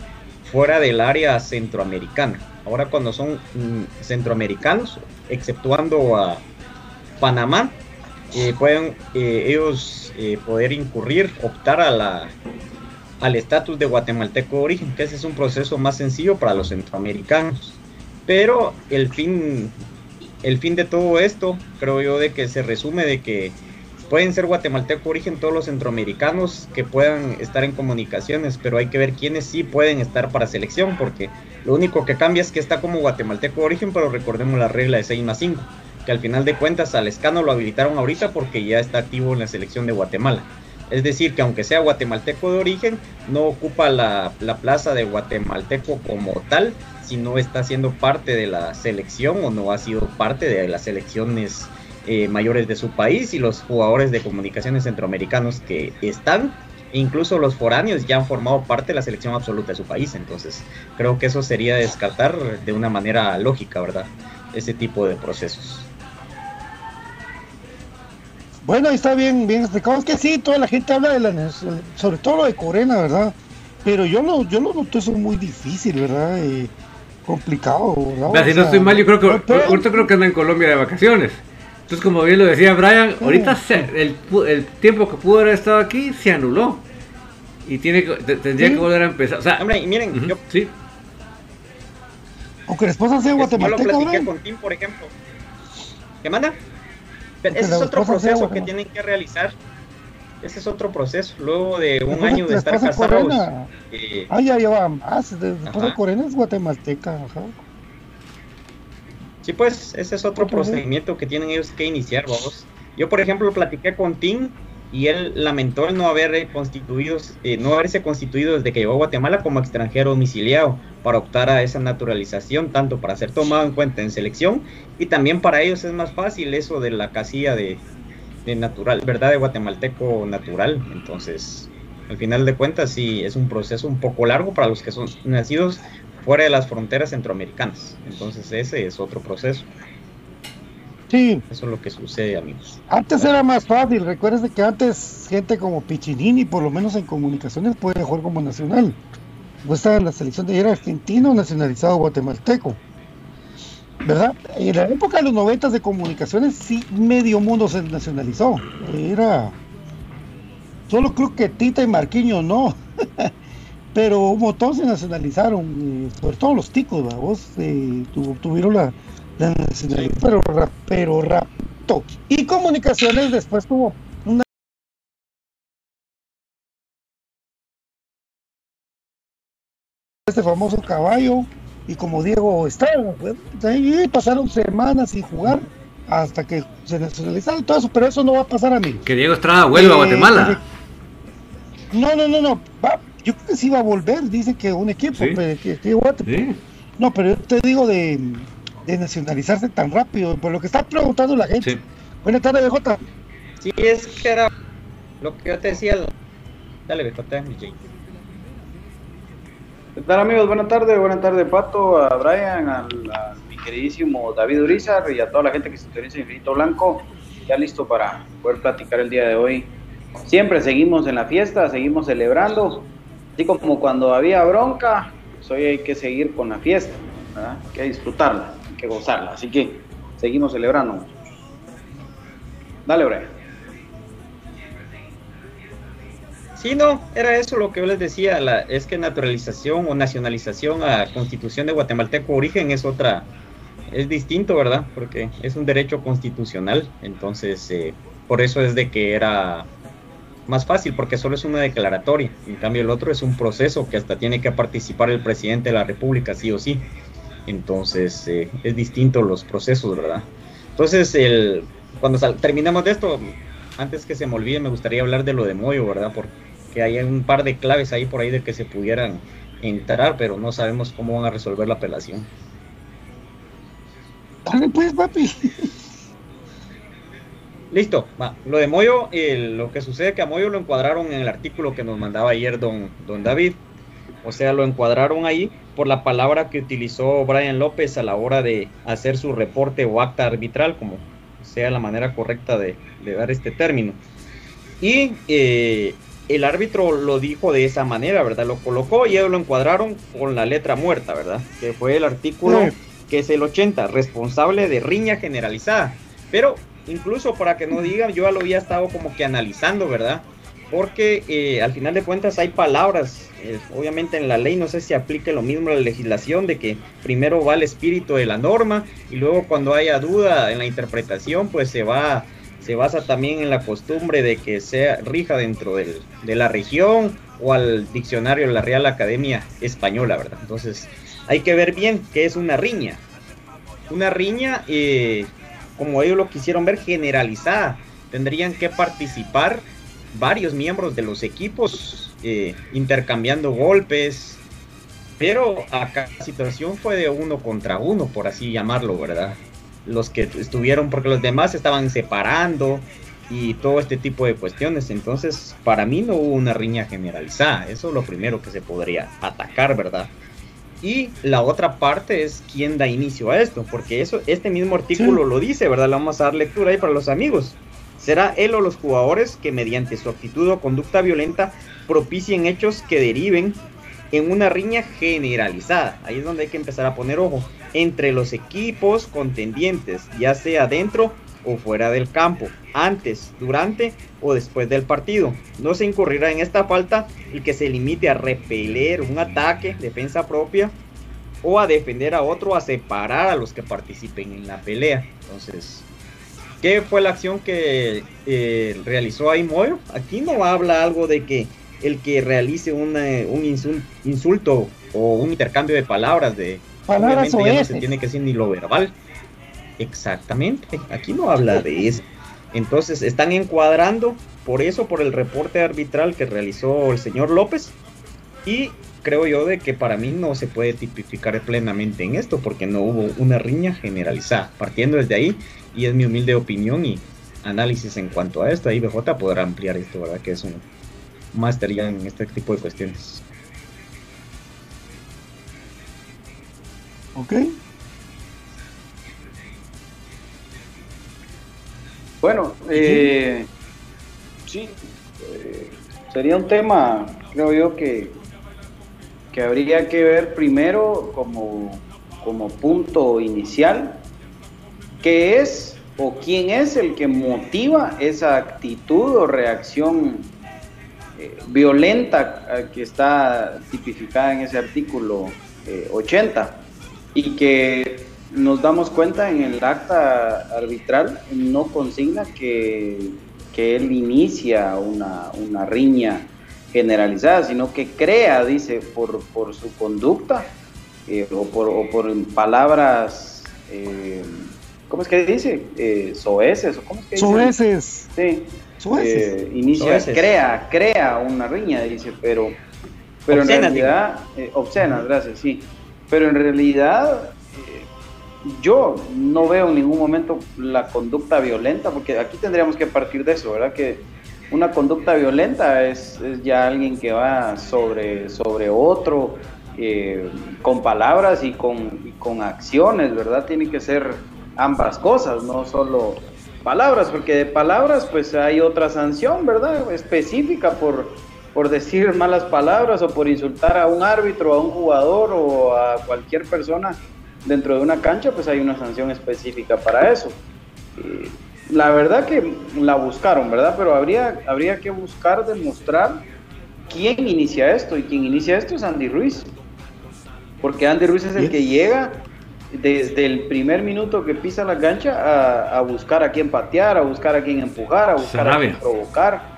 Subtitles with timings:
[0.50, 2.38] fuera del área centroamericana.
[2.64, 4.98] Ahora cuando son mm, centroamericanos,
[5.28, 6.38] exceptuando a
[7.18, 7.70] Panamá,
[8.34, 12.28] eh, pueden eh, ellos eh, poder incurrir, optar a la,
[13.20, 16.68] al estatus de guatemalteco de origen, que ese es un proceso más sencillo para los
[16.68, 17.74] centroamericanos.
[18.26, 19.70] Pero el fin,
[20.42, 23.52] el fin de todo esto, creo yo, de que se resume de que
[24.10, 28.98] pueden ser guatemalteco origen todos los centroamericanos que puedan estar en comunicaciones, pero hay que
[28.98, 31.30] ver quiénes sí pueden estar para selección, porque
[31.64, 35.04] lo único que cambia es que está como guatemalteco origen, pero recordemos la regla de
[35.04, 35.62] 6 más 5,
[36.04, 39.38] que al final de cuentas al escano lo habilitaron ahorita porque ya está activo en
[39.38, 40.42] la selección de Guatemala.
[40.90, 42.98] Es decir, que aunque sea guatemalteco de origen,
[43.28, 46.74] no ocupa la, la plaza de guatemalteco como tal,
[47.04, 50.82] si no está siendo parte de la selección o no ha sido parte de las
[50.82, 51.68] selecciones
[52.06, 56.52] eh, mayores de su país y los jugadores de comunicaciones centroamericanos que están,
[56.92, 60.14] incluso los foráneos, ya han formado parte de la selección absoluta de su país.
[60.14, 60.62] Entonces,
[60.96, 64.06] creo que eso sería descartar de una manera lógica, ¿verdad?
[64.54, 65.80] Ese tipo de procesos.
[68.66, 69.98] Bueno, ahí está bien, bien explicado.
[69.98, 71.50] Es que sí, toda la gente habla de la,
[71.96, 73.34] sobre todo lo de Corena, ¿verdad?
[73.84, 76.38] Pero yo lo, yo lo noto eso muy difícil, ¿verdad?
[76.38, 76.68] Eh,
[77.26, 78.46] complicado, ¿verdad?
[78.46, 81.32] si no estoy mal, yo creo que ahorita creo que anda en Colombia de vacaciones.
[81.90, 83.58] Entonces, como bien lo decía Brian, ahorita
[83.96, 84.14] el,
[84.46, 86.78] el, tiempo que pudo haber estado aquí se anuló.
[87.66, 89.40] Y tiene que, tendría que volver a empezar.
[89.40, 90.68] O sea, Hombre, y miren, yo, sí.
[92.68, 93.82] Aunque la esposa sea guatemalteca.
[93.82, 95.08] Yo lo platiqué con Tim, por ejemplo.
[96.22, 96.54] ¿Qué manda?
[97.42, 99.50] Ese es otro proceso que tienen que realizar.
[100.44, 101.34] Ese es otro proceso.
[101.40, 103.34] Luego de un año de estar casados.
[103.90, 105.40] Eh, ah, ya lleva más.
[105.40, 107.16] Después de Corena es guatemalteca.
[107.16, 107.42] Ajá.
[109.50, 112.70] Sí, pues ese es otro procedimiento que tienen ellos que iniciar, vamos.
[112.94, 114.54] Yo, por ejemplo, platiqué con Tim
[114.90, 118.96] y él lamentó el no haber constituido, eh, no haberse constituido desde que llegó a
[118.96, 124.02] Guatemala como extranjero domiciliado para optar a esa naturalización, tanto para ser tomado en cuenta
[124.02, 124.64] en selección
[124.96, 127.82] y también para ellos es más fácil eso de la casilla de,
[128.44, 130.86] de natural, verdad, de guatemalteco natural.
[130.90, 131.74] Entonces,
[132.08, 135.06] al final de cuentas, sí es un proceso un poco largo para los que son
[135.24, 135.80] nacidos
[136.24, 137.96] fuera de las fronteras centroamericanas.
[138.08, 139.64] Entonces ese es otro proceso.
[141.08, 141.42] Sí.
[141.50, 142.78] Eso es lo que sucede, amigos.
[142.88, 144.04] Antes era más fácil.
[144.04, 148.94] Recuerdes que antes gente como Piccinini, por lo menos en comunicaciones, puede jugar como nacional.
[149.66, 152.76] Pues estaba en la selección de era argentino nacionalizado guatemalteco.
[154.06, 154.34] ¿Verdad?
[154.56, 158.56] En la época de los noventas de comunicaciones, sí, medio mundo se nacionalizó.
[158.94, 159.50] Era.
[160.88, 162.74] Solo creo que Tita y Marquiño no.
[163.94, 168.04] pero un montón se nacionalizaron, eh, sobre todo los ticos, vos eh,
[168.40, 168.92] tuvieron la,
[169.38, 170.40] la nacionalidad, pero,
[170.86, 172.04] pero rapto.
[172.28, 173.92] Y comunicaciones después tuvo
[174.24, 174.42] una
[180.28, 181.44] este famoso caballo
[181.88, 183.34] y como Diego Estrada, pues,
[184.12, 185.60] pasaron semanas sin jugar
[186.08, 188.92] hasta que se nacionalizaron todo eso, pero eso no va a pasar a mí.
[189.04, 190.60] Que Diego Estrada vuelva a eh, Guatemala.
[191.92, 192.60] No, no, no, no.
[192.84, 196.54] Va, yo creo que sí va a volver, dice que un equipo, que, que,
[196.98, 198.18] No, pero yo te digo de,
[198.86, 201.78] de, nacionalizarse tan rápido, por lo que está preguntando la gente.
[202.22, 202.98] Buenas tardes, BJ.
[203.60, 204.48] Sí, es que era
[205.20, 205.96] lo que yo te decía.
[206.86, 207.72] Dale, BJ, DJ.
[209.94, 210.46] ¿Qué tal amigos?
[210.46, 212.86] Buenas tardes, buenas tardes Pato, a Brian, a,
[213.48, 217.02] mi queridísimo David Urizar y a toda la gente que se interesa en Infinito Blanco,
[217.48, 219.64] ya listo para poder platicar el día de hoy.
[220.26, 222.84] Siempre seguimos en la fiesta, seguimos celebrando,
[223.34, 225.14] Así como cuando había bronca,
[225.50, 226.96] hoy hay que seguir con la fiesta,
[227.34, 227.56] ¿verdad?
[227.62, 229.32] hay que disfrutarla, hay que gozarla.
[229.32, 229.80] Así que
[230.16, 231.04] seguimos celebrando.
[232.86, 233.40] Dale, Brian.
[236.54, 238.38] Sí, no, era eso lo que yo les decía,
[238.68, 243.24] es que naturalización o nacionalización a constitución de guatemalteco origen es otra,
[243.92, 244.84] es distinto, ¿verdad?
[244.94, 247.94] Porque es un derecho constitucional, entonces eh,
[248.26, 249.64] por eso es de que era
[250.46, 252.30] más fácil porque solo es una declaratoria.
[252.46, 255.74] En cambio, el otro es un proceso que hasta tiene que participar el presidente de
[255.74, 256.80] la República, sí o sí.
[257.46, 260.22] Entonces, eh, es distinto los procesos, ¿verdad?
[260.70, 261.64] Entonces, el,
[262.00, 263.18] cuando terminamos de esto,
[263.76, 266.12] antes que se me olvide, me gustaría hablar de lo de Moyo, ¿verdad?
[266.14, 269.20] Porque hay un par de claves ahí por ahí de que se pudieran
[269.62, 272.26] entrar, pero no sabemos cómo van a resolver la apelación.
[274.44, 275.30] Dale pues, papi.
[277.72, 278.34] Listo, va.
[278.46, 281.74] Lo de Moyo, lo que sucede es que a Moyo lo encuadraron en el artículo
[281.74, 283.52] que nos mandaba ayer don, don David.
[284.24, 288.42] O sea, lo encuadraron ahí por la palabra que utilizó Brian López a la hora
[288.42, 290.98] de hacer su reporte o acta arbitral, como
[291.42, 293.92] sea la manera correcta de, de dar este término.
[294.80, 295.94] Y eh,
[296.28, 298.46] el árbitro lo dijo de esa manera, ¿verdad?
[298.46, 301.40] Lo colocó y ellos lo encuadraron con la letra muerta, ¿verdad?
[301.60, 302.68] Que fue el artículo
[303.08, 305.94] que es el 80, responsable de riña generalizada.
[306.30, 306.54] Pero
[306.90, 310.22] incluso para que no digan, yo ya lo había estado como que analizando, ¿verdad?
[310.70, 314.80] Porque eh, al final de cuentas hay palabras, eh, obviamente en la ley no sé
[314.80, 318.38] si aplique lo mismo a la legislación, de que primero va el espíritu de la
[318.38, 322.24] norma y luego cuando haya duda en la interpretación, pues se va
[322.60, 327.16] se basa también en la costumbre de que sea rija dentro del- de la región
[327.40, 330.38] o al diccionario de la Real Academia Española, ¿verdad?
[330.42, 330.86] Entonces
[331.26, 332.98] hay que ver bien qué es una riña.
[333.90, 335.24] Una riña, eh,
[335.80, 337.78] como ellos lo quisieron ver, generalizada.
[338.10, 339.60] Tendrían que participar
[340.18, 344.36] varios miembros de los equipos eh, intercambiando golpes.
[345.16, 349.32] Pero acá la situación fue de uno contra uno, por así llamarlo, ¿verdad?
[349.86, 352.78] Los que estuvieron, porque los demás estaban separando
[353.30, 354.90] y todo este tipo de cuestiones.
[354.90, 357.70] Entonces, para mí no hubo una riña generalizada.
[357.70, 360.10] Eso es lo primero que se podría atacar, ¿verdad?
[360.82, 365.24] Y la otra parte es quién da inicio a esto, porque eso, este mismo artículo
[365.24, 365.88] lo dice, ¿verdad?
[365.88, 367.54] Le vamos a dar lectura ahí para los amigos.
[367.98, 371.52] Será él o los jugadores que mediante su actitud o conducta violenta
[371.86, 373.52] propicien hechos que deriven
[374.10, 376.00] en una riña generalizada.
[376.04, 377.44] Ahí es donde hay que empezar a poner ojo.
[377.74, 381.12] Entre los equipos contendientes, ya sea dentro
[381.44, 385.32] o fuera del campo, antes, durante o después del partido.
[385.58, 390.26] No se incurrirá en esta falta el que se limite a repeler un ataque, defensa
[390.26, 390.70] propia,
[391.42, 395.06] o a defender a otro, a separar a los que participen en la pelea.
[395.22, 395.82] Entonces,
[396.60, 399.78] ¿qué fue la acción que eh, realizó ahí Moyo?
[399.94, 401.46] Aquí no habla algo de que
[401.82, 407.54] el que realice una- un insul- insulto o un intercambio de palabras de Palabras obviamente
[407.54, 408.92] ya no se tiene que decir ni lo verbal.
[409.78, 412.02] Exactamente, aquí no habla de eso.
[412.52, 417.70] Entonces están encuadrando por eso, por el reporte arbitral que realizó el señor López.
[418.46, 418.70] Y
[419.02, 422.80] creo yo de que para mí no se puede tipificar plenamente en esto porque no
[422.80, 424.50] hubo una riña generalizada.
[424.58, 425.36] Partiendo desde ahí,
[425.74, 426.98] y es mi humilde opinión y
[427.44, 430.20] análisis en cuanto a esto, ahí BJ podrá ampliar esto, ¿verdad?
[430.20, 430.54] Que es un
[431.34, 433.22] máster ya en este tipo de cuestiones.
[437.14, 437.34] Ok.
[442.20, 443.46] Bueno, eh,
[444.46, 444.68] sí,
[445.32, 445.70] eh,
[446.12, 448.10] sería un tema, creo yo, que,
[449.32, 451.78] que habría que ver primero como,
[452.24, 453.98] como punto inicial,
[455.02, 460.16] qué es o quién es el que motiva esa actitud o reacción
[461.18, 465.26] eh, violenta eh, que está tipificada en ese artículo
[465.66, 466.56] eh, 80
[467.12, 473.10] y que nos damos cuenta en el acta arbitral no consigna que,
[473.54, 476.26] que él inicia una, una riña
[476.72, 480.44] generalizada, sino que crea, dice, por, por su conducta
[481.08, 484.22] eh, o, por, o por palabras, eh,
[484.88, 485.62] ¿cómo es que dice?
[485.76, 487.26] Eh, soeces, o ¿cómo es que dice?
[487.26, 488.08] Soeces.
[488.14, 488.44] Sí.
[488.78, 489.42] Soeces.
[489.42, 490.16] Eh, inicia, Soeces.
[490.16, 492.50] crea, crea una riña, dice, pero,
[493.26, 495.60] pero en realidad, eh, obscenas, gracias, sí.
[496.08, 497.30] Pero en realidad,
[498.62, 503.32] yo no veo en ningún momento la conducta violenta, porque aquí tendríamos que partir de
[503.32, 503.72] eso, ¿verdad?
[503.72, 503.98] Que
[504.50, 509.36] una conducta violenta es, ya alguien que va sobre, sobre otro,
[509.76, 510.28] eh,
[510.62, 513.44] con palabras y con, con acciones, ¿verdad?
[513.44, 514.14] Tiene que ser
[514.56, 516.14] ambas cosas, no solo
[516.64, 519.92] palabras, porque de palabras pues hay otra sanción, ¿verdad?
[519.92, 521.08] Específica por,
[521.54, 525.96] por decir malas palabras o por insultar a un árbitro, a un jugador o a
[526.06, 526.96] cualquier persona
[527.44, 530.30] dentro de una cancha, pues hay una sanción específica para eso.
[531.70, 533.74] La verdad que la buscaron, ¿verdad?
[533.78, 536.22] Pero habría, habría que buscar demostrar
[536.92, 539.44] quién inicia esto y quien inicia esto es Andy Ruiz.
[540.60, 542.12] Porque Andy Ruiz es el que llega
[542.72, 547.00] desde el primer minuto que pisa la cancha a, a buscar a quién patear, a
[547.00, 549.49] buscar a quién empujar, a buscar a quién provocar.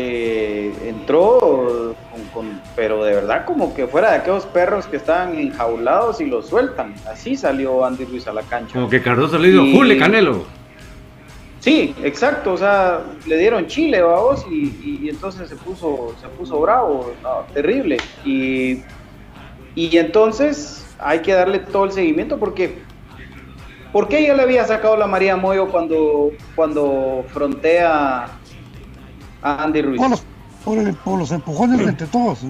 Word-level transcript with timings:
Eh, 0.00 0.72
entró 0.86 1.96
con, 2.12 2.24
con- 2.32 2.60
pero 2.76 3.02
de 3.02 3.14
verdad 3.16 3.44
como 3.44 3.74
que 3.74 3.88
fuera 3.88 4.12
de 4.12 4.18
aquellos 4.18 4.46
perros 4.46 4.86
que 4.86 4.96
estaban 4.96 5.36
enjaulados 5.36 6.20
y 6.20 6.26
los 6.26 6.46
sueltan. 6.46 6.94
Así 7.10 7.36
salió 7.36 7.84
Andy 7.84 8.04
Ruiz 8.04 8.28
a 8.28 8.32
la 8.32 8.42
cancha. 8.42 8.74
Como 8.74 8.88
que 8.88 9.02
Cardoso 9.02 9.38
le 9.38 9.48
dijo, 9.48 9.64
Jule 9.76 9.98
Canelo. 9.98 10.44
Sí, 11.58 11.96
exacto, 12.04 12.52
o 12.52 12.56
sea, 12.56 13.00
le 13.26 13.36
dieron 13.38 13.66
chile, 13.66 14.00
vamos, 14.00 14.46
y, 14.48 14.66
y- 14.84 15.00
y 15.02 15.08
entonces 15.08 15.48
se 15.48 15.56
puso, 15.56 16.14
se 16.20 16.28
puso 16.28 16.60
bravo, 16.60 17.12
no, 17.20 17.52
terrible. 17.52 17.96
Y, 18.24 18.84
y 19.74 19.96
entonces 19.98 20.86
hay 21.00 21.18
que 21.18 21.32
darle 21.32 21.58
todo 21.58 21.86
el 21.86 21.90
seguimiento 21.92 22.38
porque, 22.38 22.78
¿por 23.92 24.06
qué 24.06 24.22
ya 24.22 24.34
le 24.34 24.42
había 24.44 24.64
sacado 24.64 24.96
la 24.96 25.08
María 25.08 25.34
Moyo 25.36 25.66
cuando, 25.68 26.30
cuando 26.54 27.24
frontea 27.32 28.28
Andy 29.42 29.82
Ruiz? 29.82 29.98
Por 30.00 30.10
los, 30.10 30.24
por, 30.64 30.78
el- 30.78 30.94
por 30.94 31.18
los 31.18 31.30
empujones 31.32 31.80
entre 31.86 32.06
todos. 32.06 32.42
¿eh? 32.44 32.48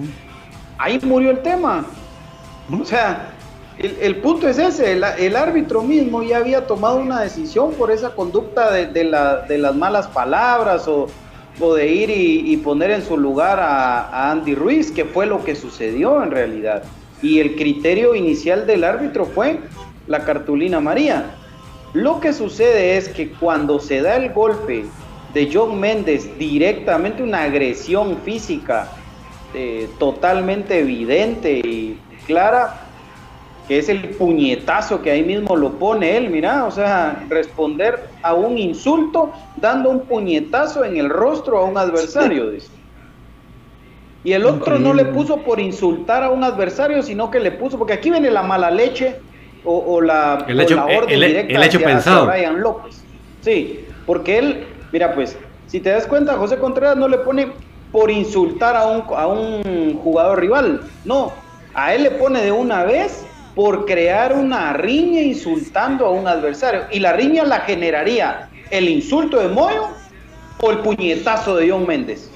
Ahí 0.77 0.99
murió 1.03 1.31
el 1.31 1.39
tema. 1.41 1.85
O 2.71 2.85
sea, 2.85 3.31
el, 3.77 3.97
el 4.01 4.15
punto 4.17 4.47
es 4.47 4.57
ese, 4.59 4.91
el, 4.93 5.03
el 5.03 5.35
árbitro 5.35 5.81
mismo 5.81 6.21
ya 6.23 6.37
había 6.37 6.67
tomado 6.67 6.97
una 6.97 7.21
decisión 7.21 7.71
por 7.73 7.91
esa 7.91 8.11
conducta 8.15 8.71
de, 8.71 8.87
de 8.87 9.03
la- 9.05 9.37
de 9.41 9.57
las 9.57 9.75
malas 9.75 10.07
palabras 10.07 10.87
o, 10.87 11.07
o 11.59 11.73
de 11.73 11.87
ir 11.87 12.09
y, 12.09 12.53
y 12.53 12.57
poner 12.57 12.91
en 12.91 13.03
su 13.03 13.17
lugar 13.17 13.59
a, 13.59 14.09
a 14.09 14.31
Andy 14.31 14.55
Ruiz, 14.55 14.91
que 14.91 15.05
fue 15.05 15.25
lo 15.25 15.43
que 15.43 15.55
sucedió 15.55 16.21
en 16.23 16.31
realidad. 16.31 16.83
Y 17.21 17.39
el 17.39 17.55
criterio 17.55 18.15
inicial 18.15 18.65
del 18.65 18.83
árbitro 18.85 19.25
fue 19.25 19.59
la 20.07 20.23
cartulina 20.23 20.79
María. 20.79 21.35
Lo 21.93 22.19
que 22.19 22.31
sucede 22.33 22.97
es 22.97 23.09
que 23.09 23.31
cuando 23.31 23.79
se 23.79 24.01
da 24.01 24.15
el 24.15 24.31
golpe 24.31 24.85
de 25.33 25.49
John 25.51 25.79
Méndez 25.79 26.37
directamente, 26.37 27.21
una 27.23 27.43
agresión 27.43 28.17
física 28.23 28.91
eh, 29.53 29.87
totalmente 29.99 30.79
evidente 30.79 31.51
y 31.59 31.99
clara, 32.25 32.81
que 33.67 33.77
es 33.79 33.89
el 33.89 34.09
puñetazo 34.09 35.01
que 35.01 35.11
ahí 35.11 35.23
mismo 35.23 35.55
lo 35.55 35.73
pone 35.73 36.17
él, 36.17 36.29
mira, 36.31 36.65
o 36.65 36.71
sea, 36.71 37.23
responder 37.29 37.99
a 38.23 38.33
un 38.33 38.57
insulto 38.57 39.31
dando 39.57 39.89
un 39.91 40.01
puñetazo 40.01 40.83
en 40.83 40.97
el 40.97 41.09
rostro 41.09 41.59
a 41.59 41.65
un 41.65 41.77
adversario, 41.77 42.49
dice. 42.51 42.69
Y 44.23 44.33
el 44.33 44.45
otro 44.45 44.77
no 44.79 44.93
le 44.93 45.05
puso 45.05 45.37
por 45.37 45.59
insultar 45.59 46.23
a 46.23 46.29
un 46.29 46.43
adversario, 46.43 47.01
sino 47.03 47.31
que 47.31 47.39
le 47.39 47.51
puso, 47.51 47.77
porque 47.77 47.93
aquí 47.93 48.09
viene 48.09 48.29
la 48.29 48.43
mala 48.43 48.69
leche 48.69 49.15
o, 49.63 49.77
o 49.77 50.01
la, 50.01 50.43
El 50.47 50.59
o 50.59 50.63
hecho- 50.63 50.75
la 50.75 50.85
orden 50.85 51.09
el- 51.11 51.23
el 51.23 51.29
directa 51.29 51.65
hecho 51.65 51.77
hacia- 51.77 51.87
pensado. 51.87 52.29
hacia 52.29 52.31
Brian 52.49 52.61
López. 52.61 53.01
Sí, 53.41 53.85
porque 54.05 54.37
él, 54.39 54.67
mira 54.91 55.13
pues, 55.13 55.37
si 55.67 55.79
te 55.79 55.89
das 55.89 56.07
cuenta, 56.07 56.35
José 56.37 56.57
Contreras 56.57 56.97
no 56.97 57.07
le 57.07 57.19
pone 57.19 57.51
por 57.91 58.09
insultar 58.11 58.75
a 58.75 58.87
un, 58.87 59.03
a 59.15 59.27
un 59.27 59.99
jugador 60.01 60.39
rival, 60.39 60.81
no, 61.05 61.33
a 61.73 61.93
él 61.93 62.03
le 62.03 62.11
pone 62.11 62.41
de 62.41 62.51
una 62.51 62.83
vez 62.83 63.25
por 63.55 63.85
crear 63.85 64.33
una 64.33 64.73
riña 64.73 65.21
insultando 65.21 66.05
a 66.05 66.11
un 66.11 66.27
adversario. 66.27 66.83
Y 66.91 66.99
la 66.99 67.13
riña 67.13 67.43
la 67.43 67.61
generaría 67.61 68.49
el 68.69 68.87
insulto 68.87 69.39
de 69.39 69.49
Moyo 69.49 69.89
o 70.61 70.71
el 70.71 70.79
puñetazo 70.79 71.55
de 71.55 71.69
John 71.69 71.85
Méndez. 71.85 72.29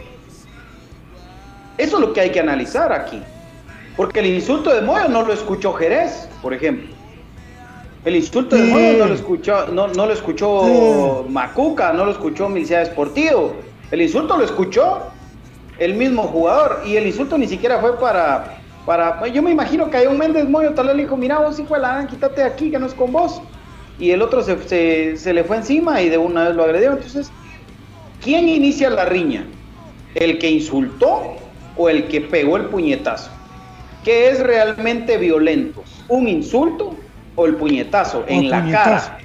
Eso 1.78 1.98
es 1.98 2.02
lo 2.02 2.14
que 2.14 2.22
hay 2.22 2.32
que 2.32 2.40
analizar 2.40 2.92
aquí. 2.92 3.22
Porque 3.96 4.20
el 4.20 4.28
insulto 4.28 4.74
de 4.74 4.82
Moyo 4.82 5.08
no 5.08 5.24
lo 5.24 5.34
escuchó 5.34 5.74
Jerez, 5.74 6.28
por 6.42 6.54
ejemplo. 6.54 6.94
El 8.06 8.16
insulto 8.18 8.56
de 8.56 8.64
Sí. 8.66 8.70
Moyo 8.72 8.98
no 8.98 9.06
lo 9.06 9.14
escuchó, 9.14 9.68
no, 9.68 9.88
no 9.88 10.06
lo 10.06 10.14
escuchó 10.14 11.26
Macuca, 11.30 11.94
no 11.94 12.06
lo 12.06 12.12
escuchó 12.12 12.50
Milicia 12.50 12.80
Deportivo. 12.80 13.54
El 13.92 14.02
insulto 14.02 14.38
lo 14.38 14.44
escuchó 14.44 15.00
el 15.80 15.94
mismo 15.96 16.24
jugador. 16.24 16.82
Y 16.86 16.98
el 16.98 17.08
insulto 17.08 17.38
ni 17.38 17.48
siquiera 17.48 17.80
fue 17.80 17.98
para. 18.00 18.58
para 18.86 19.26
yo 19.28 19.42
me 19.42 19.52
imagino 19.52 19.90
que 19.90 19.98
a 19.98 20.10
un 20.10 20.18
Méndez 20.18 20.50
Moyo 20.50 20.74
tal 20.74 20.88
vez 20.88 20.96
le 20.98 21.04
dijo: 21.04 21.16
Mira, 21.16 21.40
vos 21.40 21.58
hijo 21.60 21.74
de 21.76 21.80
la 21.80 22.06
quítate 22.08 22.42
de 22.42 22.48
aquí, 22.48 22.72
que 22.72 22.80
no 22.80 22.88
es 22.88 22.94
con 22.94 23.12
vos. 23.12 23.42
Y 24.00 24.10
el 24.12 24.22
otro 24.22 24.42
se, 24.44 24.62
se- 24.68 25.16
se 25.18 25.34
le 25.34 25.44
fue 25.44 25.58
encima 25.58 26.02
y 26.02 26.10
de 26.10 26.18
una 26.18 26.48
vez 26.48 26.56
lo 26.56 26.64
agredió. 26.64 26.92
Entonces, 26.94 27.32
¿quién 28.22 28.50
inicia 28.50 28.90
la 28.90 29.06
riña? 29.06 29.46
¿El 30.16 30.40
que 30.40 30.50
insultó 30.50 31.36
o 31.78 31.90
el 31.90 32.08
que 32.08 32.20
pegó 32.22 32.58
el 32.58 32.66
puñetazo? 32.66 33.30
¿Qué 34.04 34.30
es 34.30 34.40
realmente 34.42 35.18
violento? 35.18 35.84
¿Un 36.10 36.28
insulto 36.28 36.96
o 37.36 37.46
el 37.46 37.56
puñetazo 37.56 38.24
en 38.28 38.50
la 38.50 38.60
puñetazo. 38.62 39.08
cara? 39.10 39.18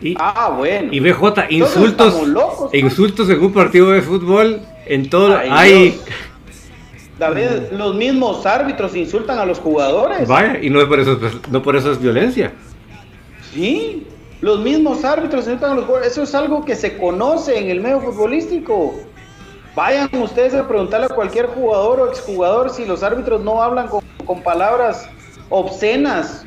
Y, 0.00 0.14
Ah, 0.18 0.54
bueno. 0.56 0.92
y 0.92 1.00
BJ, 1.00 1.46
insultos, 1.50 2.28
locos, 2.28 2.68
pues. 2.70 2.82
insultos 2.82 3.30
en 3.30 3.40
un 3.42 3.52
partido 3.52 3.90
de 3.92 4.02
fútbol, 4.02 4.60
en 4.86 5.08
todo, 5.08 5.36
Ay, 5.38 5.48
hay. 5.50 6.00
David, 7.18 7.72
los 7.72 7.94
mismos 7.94 8.44
árbitros 8.44 8.94
insultan 8.94 9.38
a 9.38 9.46
los 9.46 9.58
jugadores. 9.58 10.28
vaya, 10.28 10.58
y 10.60 10.68
no 10.68 10.86
por 10.86 11.00
eso, 11.00 11.12
es- 11.26 11.50
no 11.50 11.62
por 11.62 11.76
eso 11.76 11.90
es 11.92 11.98
violencia. 12.00 12.52
Sí, 13.54 14.06
los 14.42 14.60
mismos 14.60 15.02
árbitros 15.04 15.44
insultan 15.46 15.72
a 15.72 15.74
los 15.76 15.84
jugadores. 15.86 16.12
Eso 16.12 16.22
es 16.24 16.34
algo 16.34 16.64
que 16.64 16.74
se 16.76 16.98
conoce 16.98 17.58
en 17.58 17.70
el 17.70 17.80
medio 17.80 18.00
futbolístico. 18.00 18.94
Vayan 19.74 20.08
ustedes 20.22 20.54
a 20.54 20.66
preguntarle 20.68 21.06
a 21.06 21.14
cualquier 21.14 21.46
jugador 21.46 22.00
o 22.00 22.08
exjugador 22.08 22.70
si 22.70 22.84
los 22.84 23.02
árbitros 23.02 23.40
no 23.42 23.62
hablan 23.62 23.88
con, 23.88 24.02
con 24.24 24.42
palabras 24.42 25.08
obscenas 25.48 26.45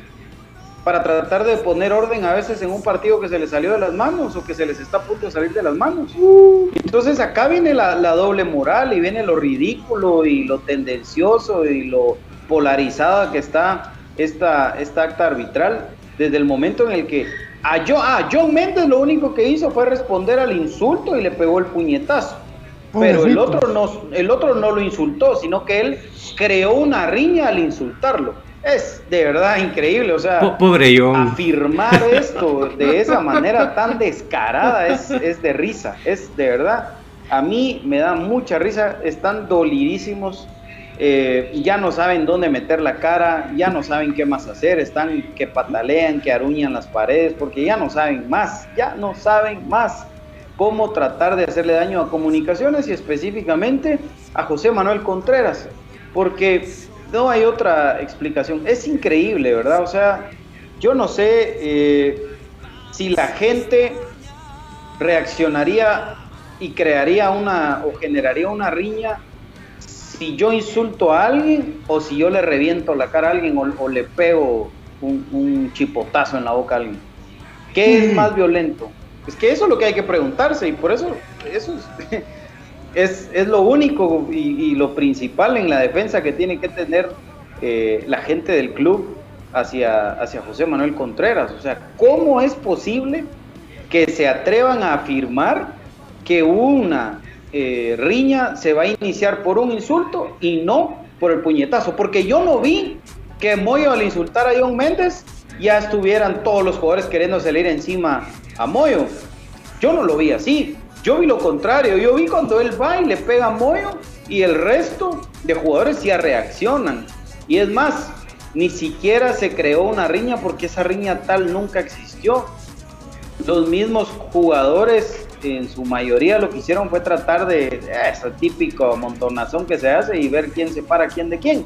para 0.84 1.02
tratar 1.02 1.44
de 1.44 1.56
poner 1.58 1.92
orden 1.92 2.24
a 2.24 2.32
veces 2.34 2.62
en 2.62 2.70
un 2.70 2.82
partido 2.82 3.20
que 3.20 3.28
se 3.28 3.38
les 3.38 3.50
salió 3.50 3.72
de 3.72 3.78
las 3.78 3.92
manos 3.92 4.34
o 4.36 4.44
que 4.44 4.54
se 4.54 4.64
les 4.64 4.80
está 4.80 4.98
a 4.98 5.02
punto 5.02 5.26
de 5.26 5.32
salir 5.32 5.52
de 5.52 5.62
las 5.62 5.74
manos. 5.74 6.12
Entonces 6.84 7.20
acá 7.20 7.48
viene 7.48 7.74
la, 7.74 7.94
la 7.96 8.14
doble 8.16 8.44
moral 8.44 8.92
y 8.92 9.00
viene 9.00 9.22
lo 9.22 9.36
ridículo 9.36 10.24
y 10.24 10.44
lo 10.44 10.60
tendencioso 10.60 11.64
y 11.66 11.84
lo 11.88 12.16
polarizada 12.48 13.30
que 13.30 13.38
está 13.38 13.92
esta, 14.16 14.74
esta 14.78 15.02
acta 15.02 15.26
arbitral 15.26 15.88
desde 16.18 16.36
el 16.36 16.44
momento 16.44 16.86
en 16.86 16.92
el 16.92 17.06
que 17.06 17.26
a 17.62 17.78
Jo- 17.86 17.98
ah, 17.98 18.28
John 18.32 18.52
Méndez 18.54 18.86
lo 18.88 19.00
único 19.00 19.34
que 19.34 19.46
hizo 19.48 19.70
fue 19.70 19.84
responder 19.84 20.38
al 20.38 20.56
insulto 20.56 21.16
y 21.16 21.22
le 21.22 21.30
pegó 21.30 21.58
el 21.58 21.66
puñetazo. 21.66 22.36
Pero 22.92 23.24
el 23.26 23.38
otro, 23.38 23.68
no, 23.68 24.02
el 24.12 24.30
otro 24.30 24.54
no 24.56 24.72
lo 24.72 24.80
insultó, 24.80 25.36
sino 25.36 25.64
que 25.64 25.80
él 25.80 25.98
creó 26.36 26.72
una 26.72 27.06
riña 27.06 27.46
al 27.48 27.58
insultarlo. 27.60 28.34
Es 28.62 29.04
de 29.08 29.24
verdad 29.24 29.56
increíble, 29.58 30.12
o 30.12 30.18
sea, 30.18 30.40
Po- 30.40 30.58
pobre 30.58 30.94
John. 30.96 31.16
afirmar 31.28 32.02
esto 32.12 32.66
de 32.76 33.00
esa 33.00 33.20
manera 33.20 33.74
tan 33.74 33.98
descarada 33.98 34.88
es, 34.88 35.10
es 35.10 35.40
de 35.42 35.52
risa, 35.52 35.96
es 36.04 36.36
de 36.36 36.48
verdad. 36.50 36.88
A 37.30 37.40
mí 37.42 37.82
me 37.86 37.98
da 37.98 38.14
mucha 38.14 38.58
risa, 38.58 38.98
están 39.02 39.48
dolidísimos, 39.48 40.48
eh, 40.98 41.50
ya 41.62 41.78
no 41.78 41.90
saben 41.90 42.26
dónde 42.26 42.50
meter 42.50 42.80
la 42.82 42.98
cara, 42.98 43.50
ya 43.56 43.70
no 43.70 43.82
saben 43.82 44.12
qué 44.12 44.26
más 44.26 44.46
hacer, 44.46 44.78
están 44.78 45.32
que 45.34 45.46
patalean, 45.46 46.20
que 46.20 46.30
aruñan 46.32 46.74
las 46.74 46.86
paredes, 46.88 47.34
porque 47.34 47.64
ya 47.64 47.76
no 47.76 47.88
saben 47.88 48.28
más, 48.28 48.68
ya 48.74 48.94
no 48.94 49.14
saben 49.14 49.66
más 49.68 50.06
cómo 50.56 50.92
tratar 50.92 51.36
de 51.36 51.44
hacerle 51.44 51.72
daño 51.72 52.02
a 52.02 52.10
comunicaciones 52.10 52.86
y 52.88 52.92
específicamente 52.92 53.98
a 54.34 54.42
José 54.42 54.70
Manuel 54.70 55.02
Contreras, 55.02 55.70
porque 56.12 56.68
no 57.12 57.30
hay 57.30 57.44
otra 57.44 58.00
explicación. 58.00 58.62
Es 58.66 58.86
increíble, 58.86 59.54
¿verdad? 59.54 59.82
O 59.82 59.86
sea, 59.86 60.30
yo 60.80 60.94
no 60.94 61.08
sé 61.08 61.56
eh, 61.60 62.22
si 62.92 63.10
la 63.10 63.28
gente 63.28 63.92
reaccionaría 64.98 66.14
y 66.58 66.70
crearía 66.70 67.30
una 67.30 67.82
o 67.84 67.94
generaría 67.98 68.48
una 68.48 68.70
riña 68.70 69.18
si 69.78 70.36
yo 70.36 70.52
insulto 70.52 71.12
a 71.12 71.26
alguien 71.26 71.82
o 71.86 72.00
si 72.00 72.18
yo 72.18 72.28
le 72.28 72.42
reviento 72.42 72.94
la 72.94 73.06
cara 73.06 73.28
a 73.28 73.30
alguien 73.30 73.56
o, 73.56 73.62
o 73.78 73.88
le 73.88 74.04
pego 74.04 74.70
un, 75.00 75.26
un 75.32 75.72
chipotazo 75.72 76.36
en 76.36 76.44
la 76.44 76.52
boca 76.52 76.74
a 76.74 76.78
alguien. 76.78 77.00
¿Qué 77.72 78.04
es 78.04 78.14
más 78.14 78.34
violento? 78.34 78.90
Es 79.26 79.34
que 79.36 79.50
eso 79.50 79.64
es 79.64 79.70
lo 79.70 79.78
que 79.78 79.86
hay 79.86 79.94
que 79.94 80.02
preguntarse 80.02 80.68
y 80.68 80.72
por 80.72 80.92
eso 80.92 81.16
eso 81.50 81.74
es, 82.10 82.22
es, 82.94 83.30
es 83.32 83.46
lo 83.46 83.62
único 83.62 84.28
y, 84.30 84.74
lo 84.74 84.94
principal 84.94 85.56
en 85.56 85.68
la 85.68 85.80
defensa 85.80 86.22
que 86.22 86.32
tiene 86.32 86.58
que 86.58 86.68
tener 86.68 87.10
eh, 87.62 88.04
la 88.06 88.18
gente 88.18 88.52
del 88.52 88.72
club 88.72 89.16
hacia, 89.52 90.12
hacia 90.12 90.42
José 90.42 90.66
Manuel 90.66 90.94
Contreras. 90.94 91.52
O 91.52 91.60
sea, 91.60 91.78
¿cómo 91.96 92.40
es 92.40 92.54
posible 92.54 93.24
que 93.88 94.06
se 94.06 94.28
atrevan 94.28 94.82
a 94.82 94.94
afirmar 94.94 95.74
que 96.24 96.42
una 96.42 97.20
eh, 97.52 97.96
riña 97.98 98.56
se 98.56 98.72
va 98.72 98.82
a 98.82 98.86
iniciar 98.86 99.42
por 99.42 99.58
un 99.58 99.72
insulto 99.72 100.36
y 100.40 100.58
no 100.58 101.04
por 101.18 101.32
el 101.32 101.40
puñetazo? 101.40 101.96
Porque 101.96 102.24
yo 102.24 102.44
no 102.44 102.60
vi 102.60 102.98
que 103.38 103.56
Moyo 103.56 103.90
al 103.92 104.02
insultar 104.02 104.46
a 104.48 104.52
John 104.58 104.76
Méndez 104.76 105.24
ya 105.60 105.78
estuvieran 105.78 106.42
todos 106.42 106.62
los 106.62 106.76
jugadores 106.76 107.06
queriendo 107.06 107.40
salir 107.40 107.66
encima 107.66 108.28
a 108.56 108.66
Moyo. 108.66 109.06
Yo 109.80 109.92
no 109.92 110.02
lo 110.02 110.16
vi 110.16 110.32
así. 110.32 110.76
Yo 111.02 111.18
vi 111.18 111.26
lo 111.26 111.38
contrario. 111.38 111.96
Yo 111.96 112.14
vi 112.14 112.26
cuando 112.26 112.60
él 112.60 112.80
va 112.80 113.00
y 113.00 113.04
le 113.04 113.16
pega 113.16 113.46
a 113.46 113.50
Moyo 113.50 113.90
y 114.28 114.42
el 114.42 114.54
resto 114.54 115.20
de 115.44 115.54
jugadores 115.54 116.02
ya 116.02 116.18
reaccionan. 116.18 117.06
Y 117.48 117.58
es 117.58 117.68
más, 117.68 118.10
ni 118.54 118.68
siquiera 118.68 119.32
se 119.32 119.54
creó 119.54 119.82
una 119.82 120.08
riña 120.08 120.36
porque 120.38 120.66
esa 120.66 120.82
riña 120.82 121.22
tal 121.22 121.52
nunca 121.52 121.80
existió. 121.80 122.44
Los 123.46 123.68
mismos 123.68 124.08
jugadores 124.32 125.26
en 125.42 125.68
su 125.68 125.84
mayoría 125.84 126.38
lo 126.38 126.50
que 126.50 126.58
hicieron 126.58 126.90
fue 126.90 127.00
tratar 127.00 127.46
de 127.46 127.68
eh, 127.68 127.80
ese 128.12 128.30
típico 128.32 128.94
montonazón 128.96 129.64
que 129.64 129.78
se 129.78 129.88
hace 129.88 130.18
y 130.18 130.28
ver 130.28 130.50
quién 130.50 130.72
se 130.72 130.82
para 130.82 131.08
quién 131.08 131.30
de 131.30 131.38
quién. 131.38 131.64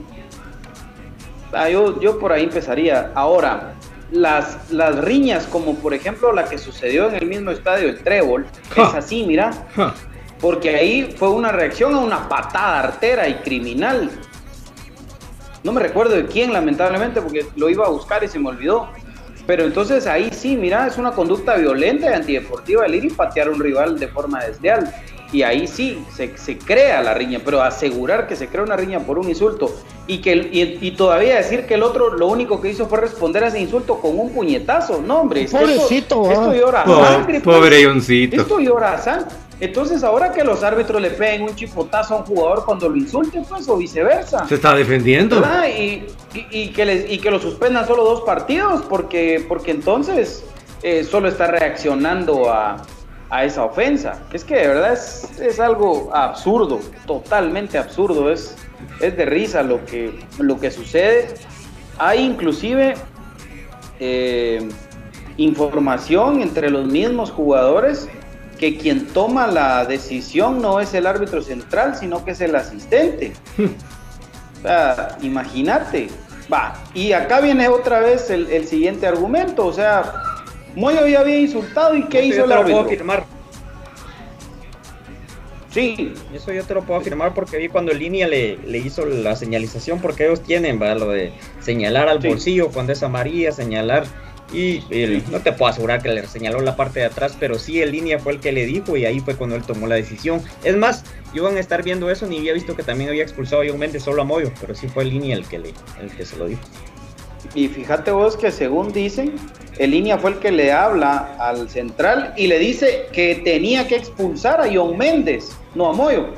Ah, 1.52 1.68
yo, 1.68 2.00
yo 2.00 2.18
por 2.18 2.32
ahí 2.32 2.44
empezaría. 2.44 3.10
Ahora, 3.14 3.74
las, 4.10 4.70
las 4.70 4.96
riñas, 4.98 5.46
como 5.46 5.74
por 5.76 5.94
ejemplo 5.94 6.32
la 6.32 6.44
que 6.44 6.58
sucedió 6.58 7.08
en 7.08 7.16
el 7.16 7.26
mismo 7.26 7.50
estadio, 7.50 7.88
el 7.88 8.02
Trébol, 8.02 8.46
es 8.76 8.94
así, 8.94 9.24
mira. 9.24 9.50
Porque 10.40 10.76
ahí 10.76 11.14
fue 11.16 11.30
una 11.30 11.52
reacción 11.52 11.94
a 11.94 11.98
una 11.98 12.28
patada 12.28 12.80
artera 12.80 13.28
y 13.28 13.34
criminal. 13.36 14.10
No 15.62 15.72
me 15.72 15.80
recuerdo 15.80 16.16
de 16.16 16.26
quién, 16.26 16.52
lamentablemente, 16.52 17.22
porque 17.22 17.46
lo 17.56 17.70
iba 17.70 17.86
a 17.86 17.88
buscar 17.88 18.22
y 18.22 18.28
se 18.28 18.38
me 18.38 18.50
olvidó. 18.50 18.88
Pero 19.46 19.64
entonces 19.64 20.06
ahí 20.06 20.30
sí, 20.32 20.56
mira, 20.56 20.86
es 20.86 20.96
una 20.98 21.12
conducta 21.12 21.56
violenta 21.56 22.10
y 22.10 22.14
antideportiva 22.14 22.86
el 22.86 22.94
ir 22.94 23.04
y 23.06 23.10
patear 23.10 23.48
a 23.48 23.50
un 23.50 23.60
rival 23.60 23.98
de 23.98 24.08
forma 24.08 24.44
desleal. 24.44 24.92
Y 25.34 25.42
ahí 25.42 25.66
sí, 25.66 25.98
se, 26.14 26.38
se 26.38 26.56
crea 26.58 27.02
la 27.02 27.12
riña, 27.12 27.40
pero 27.44 27.60
asegurar 27.60 28.28
que 28.28 28.36
se 28.36 28.46
crea 28.46 28.62
una 28.62 28.76
riña 28.76 29.00
por 29.00 29.18
un 29.18 29.28
insulto 29.28 29.74
y 30.06 30.18
que 30.18 30.32
y, 30.36 30.78
y 30.80 30.90
todavía 30.92 31.34
decir 31.36 31.66
que 31.66 31.74
el 31.74 31.82
otro 31.82 32.14
lo 32.14 32.28
único 32.28 32.60
que 32.60 32.68
hizo 32.70 32.86
fue 32.86 33.00
responder 33.00 33.42
a 33.42 33.48
ese 33.48 33.58
insulto 33.58 33.98
con 33.98 34.16
un 34.16 34.30
puñetazo. 34.32 35.02
No, 35.04 35.22
hombre, 35.22 35.42
es 35.42 35.50
que 35.50 35.58
Pobrecito, 35.58 35.90
esto, 35.90 36.26
ah. 36.28 36.32
esto 36.32 36.54
llora 36.54 36.84
Po- 36.84 37.04
sangre. 37.04 37.40
pues. 37.40 37.56
pobre 37.56 37.80
Ioncito. 37.80 38.40
Esto 38.42 38.60
llora 38.60 38.96
sangre. 39.02 39.26
Entonces, 39.58 40.04
ahora 40.04 40.32
que 40.32 40.44
los 40.44 40.62
árbitros 40.62 41.00
le 41.02 41.10
peguen 41.10 41.42
un 41.42 41.54
chipotazo 41.56 42.14
a 42.14 42.18
un 42.18 42.24
jugador 42.26 42.64
cuando 42.64 42.88
lo 42.88 42.96
insulten, 42.96 43.44
pues, 43.44 43.68
o 43.68 43.76
viceversa. 43.76 44.46
Se 44.48 44.54
está 44.56 44.74
defendiendo. 44.74 45.40
¿verdad? 45.40 45.66
Y, 45.68 46.04
y- 46.34 46.46
y 46.50 46.68
que 46.68 46.84
les- 46.84 47.10
y 47.10 47.18
que 47.18 47.30
lo 47.32 47.40
suspendan 47.40 47.86
solo 47.88 48.04
dos 48.04 48.20
partidos, 48.22 48.82
porque, 48.88 49.44
porque 49.48 49.72
entonces 49.72 50.44
eh, 50.82 51.02
solo 51.02 51.28
está 51.28 51.46
reaccionando 51.46 52.52
a, 52.52 52.76
a 53.34 53.44
esa 53.44 53.64
ofensa. 53.64 54.22
Es 54.32 54.44
que 54.44 54.54
de 54.54 54.68
verdad 54.68 54.92
es, 54.92 55.28
es 55.40 55.58
algo 55.58 56.14
absurdo, 56.14 56.78
totalmente 57.04 57.76
absurdo. 57.76 58.30
Es, 58.30 58.54
es 59.00 59.16
de 59.16 59.24
risa 59.24 59.64
lo 59.64 59.84
que, 59.84 60.20
lo 60.38 60.60
que 60.60 60.70
sucede. 60.70 61.34
Hay 61.98 62.20
inclusive 62.20 62.94
eh, 63.98 64.68
información 65.36 66.42
entre 66.42 66.70
los 66.70 66.86
mismos 66.86 67.32
jugadores 67.32 68.08
que 68.56 68.78
quien 68.78 69.08
toma 69.08 69.48
la 69.48 69.84
decisión 69.84 70.62
no 70.62 70.78
es 70.78 70.94
el 70.94 71.04
árbitro 71.04 71.42
central, 71.42 71.96
sino 71.96 72.24
que 72.24 72.30
es 72.30 72.40
el 72.40 72.54
asistente. 72.54 73.32
O 74.56 74.66
sea, 74.66 75.18
imagínate. 75.20 76.08
Va, 76.50 76.72
y 76.94 77.12
acá 77.12 77.42
viene 77.42 77.68
otra 77.68 78.00
vez 78.00 78.30
el, 78.30 78.50
el 78.50 78.66
siguiente 78.66 79.06
argumento. 79.06 79.66
O 79.66 79.74
sea, 79.74 80.33
Moyo 80.74 81.06
ya 81.06 81.20
había 81.20 81.38
insultado 81.38 81.96
y 81.96 82.04
¿qué 82.08 82.18
Eso 82.20 82.26
hizo 82.28 82.36
yo 82.38 82.42
el 82.44 82.48
te 82.48 82.54
lo 82.54 82.60
árbitro? 82.60 82.76
puedo 82.82 82.86
afirmar. 82.94 83.24
Sí, 85.70 86.14
Eso 86.32 86.52
yo 86.52 86.62
te 86.64 86.72
lo 86.74 86.82
puedo 86.82 87.00
afirmar 87.00 87.34
porque 87.34 87.56
vi 87.56 87.68
cuando 87.68 87.90
el 87.90 87.98
línea 87.98 88.28
le, 88.28 88.58
le 88.58 88.78
hizo 88.78 89.04
la 89.06 89.34
señalización, 89.34 90.00
porque 90.00 90.24
ellos 90.26 90.40
tienen, 90.42 90.78
¿verdad? 90.78 90.98
Lo 90.98 91.08
de 91.10 91.32
señalar 91.60 92.08
al 92.08 92.22
Sí. 92.22 92.28
bolsillo 92.28 92.68
cuando 92.70 92.92
es 92.92 93.02
amarilla, 93.02 93.50
señalar. 93.50 94.04
Y 94.52 94.84
no 95.32 95.40
te 95.40 95.50
puedo 95.52 95.70
asegurar 95.72 96.00
que 96.00 96.10
le 96.10 96.24
señaló 96.28 96.60
la 96.60 96.76
parte 96.76 97.00
de 97.00 97.06
atrás, 97.06 97.36
pero 97.40 97.58
sí 97.58 97.80
el 97.82 97.90
línea 97.90 98.20
fue 98.20 98.34
el 98.34 98.40
que 98.40 98.52
le 98.52 98.66
dijo 98.66 98.96
y 98.96 99.04
ahí 99.04 99.18
fue 99.18 99.34
cuando 99.34 99.56
él 99.56 99.64
tomó 99.64 99.88
la 99.88 99.96
decisión. 99.96 100.42
Es 100.62 100.76
más, 100.76 101.02
iban 101.32 101.56
a 101.56 101.60
estar 101.60 101.82
viendo 101.82 102.08
eso, 102.08 102.26
ni 102.26 102.38
había 102.38 102.52
visto 102.52 102.76
que 102.76 102.84
también 102.84 103.08
había 103.10 103.24
expulsado 103.24 103.62
a 103.62 103.64
John 103.68 103.78
Méndez 103.80 104.04
solo 104.04 104.22
a 104.22 104.24
Moyo, 104.24 104.52
pero 104.60 104.74
sí 104.76 104.86
fue 104.86 105.02
el 105.04 105.08
línea 105.10 105.34
el 105.34 105.44
que, 105.48 105.58
le, 105.58 105.70
el 106.00 106.10
que 106.16 106.24
se 106.24 106.36
lo 106.36 106.46
dijo. 106.46 106.60
Y 107.54 107.66
fíjate 107.66 108.12
vos 108.12 108.36
que 108.36 108.52
según 108.52 108.92
dicen, 108.92 109.32
el 109.78 109.90
línea 109.90 110.18
fue 110.18 110.32
el 110.32 110.38
que 110.38 110.50
le 110.52 110.72
habla 110.72 111.36
al 111.38 111.68
central 111.68 112.32
y 112.36 112.46
le 112.46 112.58
dice 112.58 113.06
que 113.12 113.36
tenía 113.44 113.86
que 113.88 113.96
expulsar 113.96 114.60
a 114.60 114.66
John 114.72 114.96
Méndez, 114.96 115.50
no 115.74 115.88
a 115.88 115.92
Moyo. 115.92 116.28